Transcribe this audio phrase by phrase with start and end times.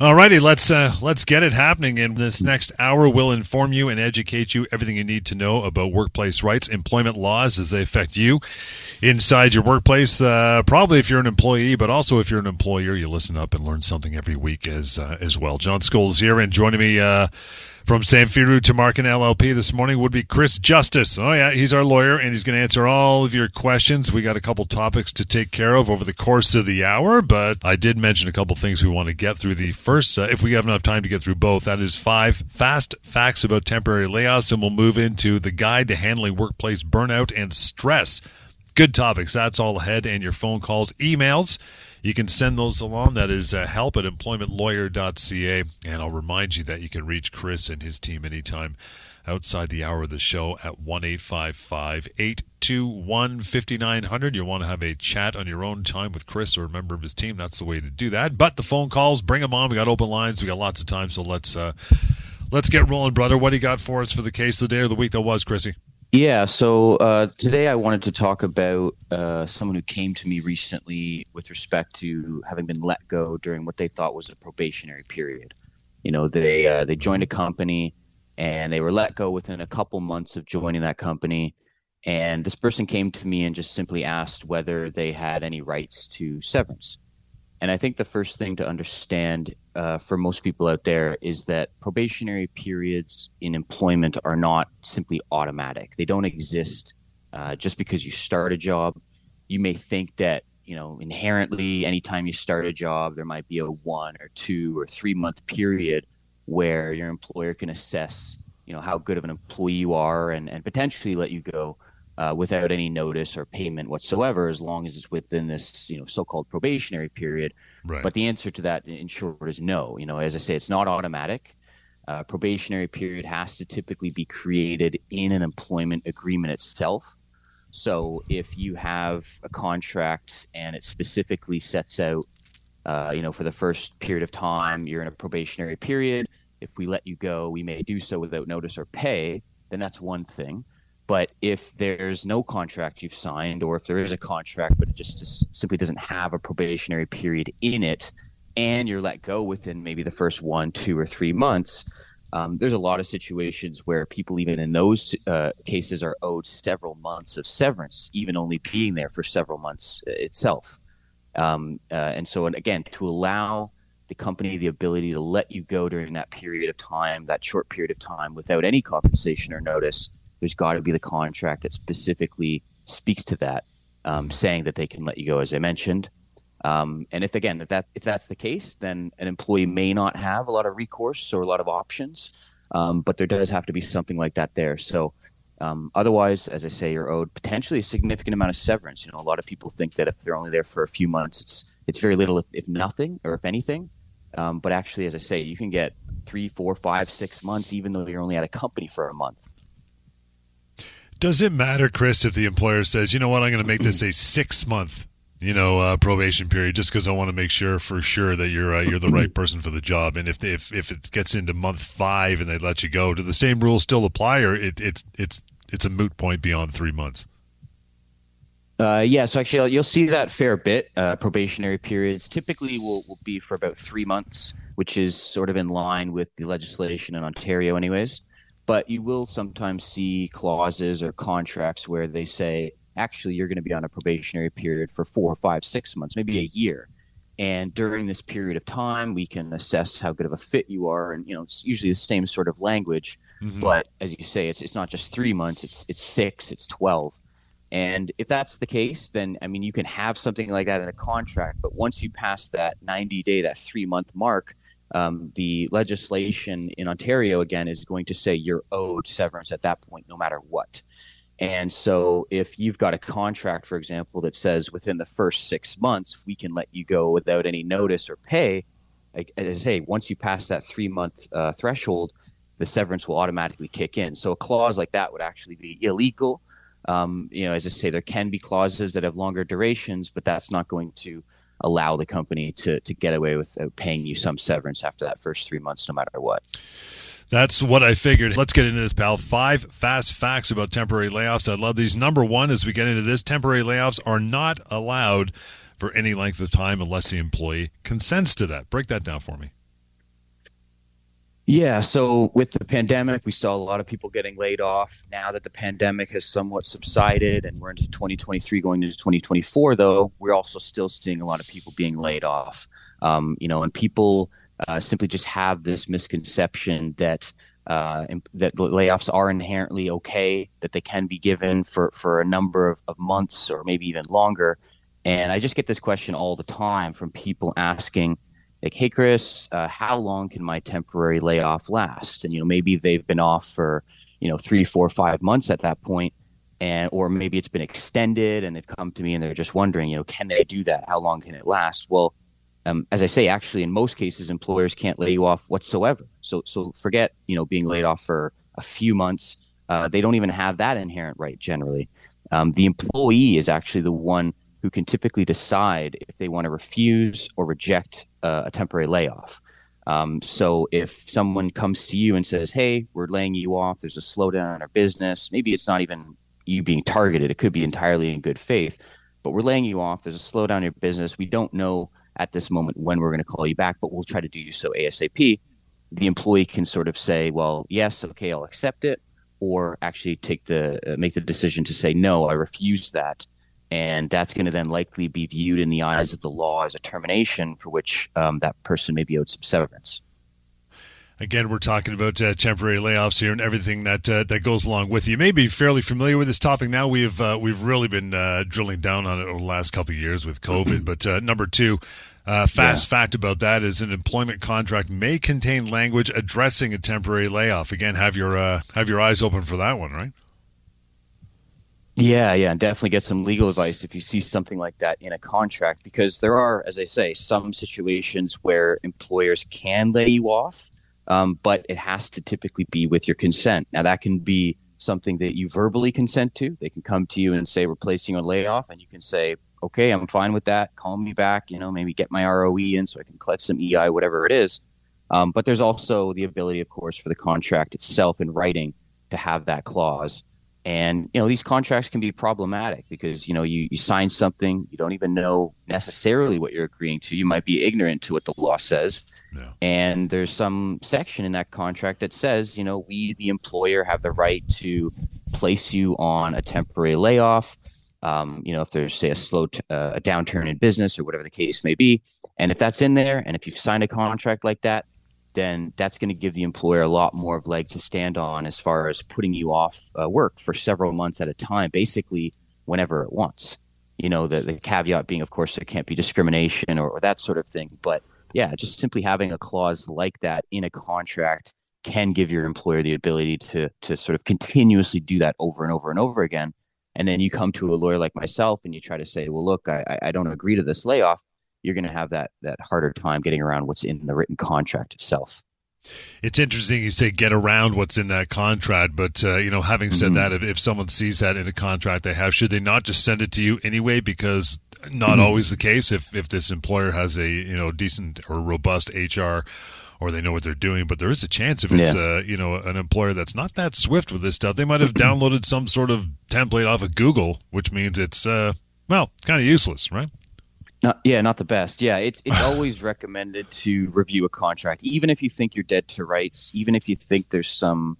[0.00, 1.98] Alrighty, let's uh, let's get it happening.
[1.98, 5.64] In this next hour, we'll inform you and educate you everything you need to know
[5.64, 8.38] about workplace rights, employment laws as they affect you
[9.02, 10.20] inside your workplace.
[10.20, 13.52] Uh, probably if you're an employee, but also if you're an employer, you listen up
[13.54, 15.58] and learn something every week as uh, as well.
[15.58, 17.00] John Scholes here, and joining me
[17.88, 21.18] from Samfiru Tumarkin LLP this morning would be Chris Justice.
[21.18, 24.12] Oh, yeah, he's our lawyer, and he's going to answer all of your questions.
[24.12, 27.22] We got a couple topics to take care of over the course of the hour,
[27.22, 29.54] but I did mention a couple things we want to get through.
[29.54, 32.36] The first, uh, if we have enough time to get through both, that is five
[32.46, 37.32] fast facts about temporary layoffs, and we'll move into the guide to handling workplace burnout
[37.34, 38.20] and stress.
[38.74, 39.32] Good topics.
[39.32, 41.56] That's all ahead, and your phone calls, emails
[42.02, 43.14] you can send those along.
[43.14, 45.64] That is uh, help at employmentlawyer.ca.
[45.86, 48.76] And I'll remind you that you can reach Chris and his team anytime
[49.26, 54.34] outside the hour of the show at 1 855 821 5900.
[54.34, 56.94] You'll want to have a chat on your own time with Chris or a member
[56.94, 57.36] of his team.
[57.36, 58.38] That's the way to do that.
[58.38, 59.68] But the phone calls, bring them on.
[59.70, 60.42] We got open lines.
[60.42, 61.10] We got lots of time.
[61.10, 61.56] So let's.
[61.56, 61.72] Uh,
[62.50, 63.36] let's get rolling, brother.
[63.36, 65.12] What do you got for us for the case of the day or the week
[65.12, 65.74] that was, Chrissy?
[66.12, 70.40] Yeah, so uh, today I wanted to talk about uh, someone who came to me
[70.40, 75.02] recently with respect to having been let go during what they thought was a probationary
[75.02, 75.52] period.
[76.02, 77.94] You know, they uh, they joined a company
[78.38, 81.54] and they were let go within a couple months of joining that company.
[82.06, 86.08] And this person came to me and just simply asked whether they had any rights
[86.08, 86.96] to severance.
[87.60, 91.44] And I think the first thing to understand uh, for most people out there is
[91.46, 95.96] that probationary periods in employment are not simply automatic.
[95.96, 96.94] They don't exist
[97.32, 99.00] uh, just because you start a job.
[99.48, 103.58] You may think that, you know, inherently, anytime you start a job, there might be
[103.58, 106.06] a one or two or three month period
[106.44, 110.48] where your employer can assess, you know, how good of an employee you are and,
[110.48, 111.76] and potentially let you go
[112.18, 116.04] uh, without any notice or payment whatsoever, as long as it's within this, you know,
[116.04, 117.54] so-called probationary period.
[117.84, 118.02] Right.
[118.02, 119.96] But the answer to that, in short, is no.
[119.98, 121.56] You know, as I say, it's not automatic.
[122.08, 127.16] Uh, probationary period has to typically be created in an employment agreement itself.
[127.70, 132.26] So if you have a contract and it specifically sets out,
[132.84, 136.26] uh, you know, for the first period of time, you're in a probationary period.
[136.60, 139.42] If we let you go, we may do so without notice or pay.
[139.70, 140.64] Then that's one thing.
[141.08, 144.94] But if there's no contract you've signed, or if there is a contract but it
[144.94, 148.12] just, simply doesn't have a probationary period in it,
[148.56, 151.90] and you're let go within maybe the first one, two, or three months,
[152.34, 156.46] um, there's a lot of situations where people, even in those uh, cases, are owed
[156.46, 160.78] several months of severance, even only being there for several months uh, itself.
[161.36, 163.70] Um, uh, and so, and again, to allow
[164.08, 167.70] the company the ability to let you go during that period of time, that short
[167.70, 171.72] period of time, without any compensation or notice, there's got to be the contract that
[171.72, 173.64] specifically speaks to that,
[174.04, 176.08] um, saying that they can let you go, as I mentioned.
[176.64, 180.16] Um, and if again, if that if that's the case, then an employee may not
[180.16, 182.32] have a lot of recourse or a lot of options,
[182.72, 184.76] um, but there does have to be something like that there.
[184.76, 185.12] So.
[185.60, 189.04] Um, otherwise, as I say, you're owed potentially a significant amount of severance.
[189.04, 191.08] You know, a lot of people think that if they're only there for a few
[191.08, 193.90] months, it's it's very little, if, if nothing, or if anything.
[194.36, 195.94] Um, but actually, as I say, you can get
[196.26, 199.48] three, four, five, six months, even though you're only at a company for a month.
[201.20, 203.82] Does it matter, Chris, if the employer says, you know what, I'm going to make
[203.82, 205.08] this a six month,
[205.40, 208.50] you know, uh, probation period, just because I want to make sure for sure that
[208.50, 211.34] you're uh, you're the right person for the job, and if if if it gets
[211.34, 214.54] into month five and they let you go, do the same rules still apply, or
[214.54, 215.42] it, it's it's
[215.72, 217.26] it's a moot point beyond three months?
[218.78, 220.88] Uh, yeah, so actually, you'll see that fair bit.
[220.96, 225.56] Uh, probationary periods typically will, will be for about three months, which is sort of
[225.56, 228.22] in line with the legislation in Ontario, anyways
[228.68, 233.62] but you will sometimes see clauses or contracts where they say actually you're going to
[233.62, 236.88] be on a probationary period for four five six months maybe a year.
[237.38, 240.86] And during this period of time we can assess how good of a fit you
[240.88, 241.14] are.
[241.14, 243.58] And you know it's usually the same sort of language mm-hmm.
[243.58, 247.14] but as you say it's, it's not just three months it's it's six it's 12
[247.70, 250.88] and if that's the case then i mean you can have something like that in
[250.88, 254.54] a contract but once you pass that 90 day that three month mark
[254.94, 259.80] um, the legislation in Ontario again is going to say you're owed severance at that
[259.82, 260.82] point, no matter what.
[261.40, 265.78] And so, if you've got a contract, for example, that says within the first six
[265.78, 268.64] months we can let you go without any notice or pay,
[269.14, 272.12] like, as I say, once you pass that three month uh, threshold,
[272.58, 274.16] the severance will automatically kick in.
[274.16, 276.40] So, a clause like that would actually be illegal.
[276.88, 280.24] Um, you know, as I say, there can be clauses that have longer durations, but
[280.24, 281.22] that's not going to
[281.60, 285.20] allow the company to to get away with uh, paying you some severance after that
[285.20, 286.42] first three months, no matter what.
[287.30, 288.36] That's what I figured.
[288.38, 289.18] Let's get into this, pal.
[289.18, 291.50] Five fast facts about temporary layoffs.
[291.50, 291.94] I love these.
[291.94, 295.32] Number one, as we get into this, temporary layoffs are not allowed
[295.78, 298.70] for any length of time unless the employee consents to that.
[298.70, 299.50] Break that down for me.
[301.50, 305.06] Yeah, so with the pandemic, we saw a lot of people getting laid off.
[305.10, 310.12] Now that the pandemic has somewhat subsided and we're into 2023 going into 2024, though,
[310.18, 312.68] we're also still seeing a lot of people being laid off.
[313.00, 314.30] Um, you know, and people
[314.68, 317.32] uh, simply just have this misconception that
[317.66, 318.04] uh,
[318.34, 322.82] that layoffs are inherently okay, that they can be given for, for a number of,
[322.88, 324.58] of months or maybe even longer.
[325.06, 328.18] And I just get this question all the time from people asking,
[328.62, 332.76] like, "Hey, Chris, uh, how long can my temporary layoff last?" And you know, maybe
[332.76, 333.82] they've been off for
[334.20, 336.12] you know three, four, five months at that point,
[336.60, 339.90] and or maybe it's been extended, and they've come to me and they're just wondering,
[339.90, 340.84] you know, can they do that?
[340.88, 341.86] How long can it last?
[341.88, 342.14] Well,
[342.66, 346.06] um, as I say, actually, in most cases, employers can't lay you off whatsoever.
[346.20, 349.36] So, so forget you know being laid off for a few months.
[349.68, 351.88] Uh, they don't even have that inherent right generally.
[352.30, 356.50] Um, the employee is actually the one who can typically decide if they want to
[356.50, 359.40] refuse or reject uh, a temporary layoff.
[359.86, 363.80] Um, so if someone comes to you and says, "Hey, we're laying you off.
[363.80, 365.32] There's a slowdown in our business.
[365.32, 367.30] Maybe it's not even you being targeted.
[367.30, 368.76] It could be entirely in good faith,
[369.22, 370.02] but we're laying you off.
[370.02, 371.16] There's a slowdown in your business.
[371.16, 374.02] We don't know at this moment when we're going to call you back, but we'll
[374.02, 375.40] try to do so ASAP."
[375.90, 379.00] The employee can sort of say, "Well, yes, okay, I'll accept it,"
[379.40, 383.24] or actually take the uh, make the decision to say, "No, I refuse that."
[383.70, 386.74] And that's going to then likely be viewed in the eyes of the law as
[386.74, 390.00] a termination for which um, that person may be owed some severance.
[391.20, 394.88] Again, we're talking about uh, temporary layoffs here and everything that uh, that goes along
[394.88, 395.08] with.
[395.08, 396.86] You may be fairly familiar with this topic now.
[396.86, 400.00] We've uh, we've really been uh, drilling down on it over the last couple of
[400.00, 400.84] years with COVID.
[400.84, 401.80] but uh, number two,
[402.24, 402.98] uh, fast yeah.
[402.98, 407.72] fact about that is an employment contract may contain language addressing a temporary layoff.
[407.72, 408.36] Again, have your
[408.74, 410.12] have your eyes open for that one, right?
[412.00, 415.12] Yeah, yeah, and definitely get some legal advice if you see something like that in
[415.12, 420.30] a contract because there are, as I say, some situations where employers can lay you
[420.30, 420.70] off,
[421.08, 423.66] um, but it has to typically be with your consent.
[423.72, 426.56] Now, that can be something that you verbally consent to.
[426.60, 429.34] They can come to you and say, we're a layoff, and you can say,
[429.64, 430.76] okay, I'm fine with that.
[430.76, 433.60] Call me back, you know, maybe get my ROE in so I can collect some
[433.60, 434.60] EI, whatever it is.
[435.10, 438.72] Um, but there's also the ability, of course, for the contract itself in writing
[439.10, 440.22] to have that clause.
[440.68, 444.68] And you know these contracts can be problematic because you know you, you sign something
[444.70, 447.16] you don't even know necessarily what you're agreeing to.
[447.16, 449.02] You might be ignorant to what the law says,
[449.34, 449.48] yeah.
[449.62, 454.02] and there's some section in that contract that says you know we the employer have
[454.02, 454.92] the right to
[455.32, 457.56] place you on a temporary layoff.
[458.02, 461.04] Um, you know if there's say a slow t- uh, a downturn in business or
[461.04, 462.02] whatever the case may be,
[462.38, 464.84] and if that's in there, and if you've signed a contract like that,
[465.38, 468.44] then that's going to give the employer a lot more of leg to stand on
[468.44, 472.32] as far as putting you off uh, work for several months at a time, basically
[472.64, 473.56] whenever it wants.
[473.98, 477.18] You know, the, the caveat being, of course, there can't be discrimination or, or that
[477.18, 477.78] sort of thing.
[477.82, 478.02] But
[478.32, 482.82] yeah, just simply having a clause like that in a contract can give your employer
[482.82, 486.52] the ability to to sort of continuously do that over and over and over again.
[486.96, 489.44] And then you come to a lawyer like myself and you try to say, well,
[489.44, 491.22] look, I, I don't agree to this layoff
[491.62, 494.94] you're going to have that that harder time getting around what's in the written contract
[494.94, 495.42] itself.
[496.22, 499.92] It's interesting you say get around what's in that contract, but uh, you know, having
[499.92, 500.14] said mm-hmm.
[500.16, 503.04] that, if, if, someone sees that in a contract they have, should they not just
[503.04, 504.00] send it to you anyway?
[504.00, 504.58] Because
[504.92, 505.20] not mm-hmm.
[505.20, 505.92] always the case.
[505.92, 509.40] If if this employer has a you know decent or robust HR
[510.00, 512.00] or they know what they're doing, but there is a chance if it's yeah.
[512.00, 514.94] uh, you know an employer that's not that swift with this stuff, they might have
[514.94, 518.52] downloaded some sort of template off of Google, which means it's uh,
[518.88, 520.08] well kind of useless, right?
[520.82, 521.82] Not, yeah, not the best.
[521.82, 525.88] Yeah, it's it's always recommended to review a contract, even if you think you're dead
[525.88, 527.96] to rights, even if you think there's some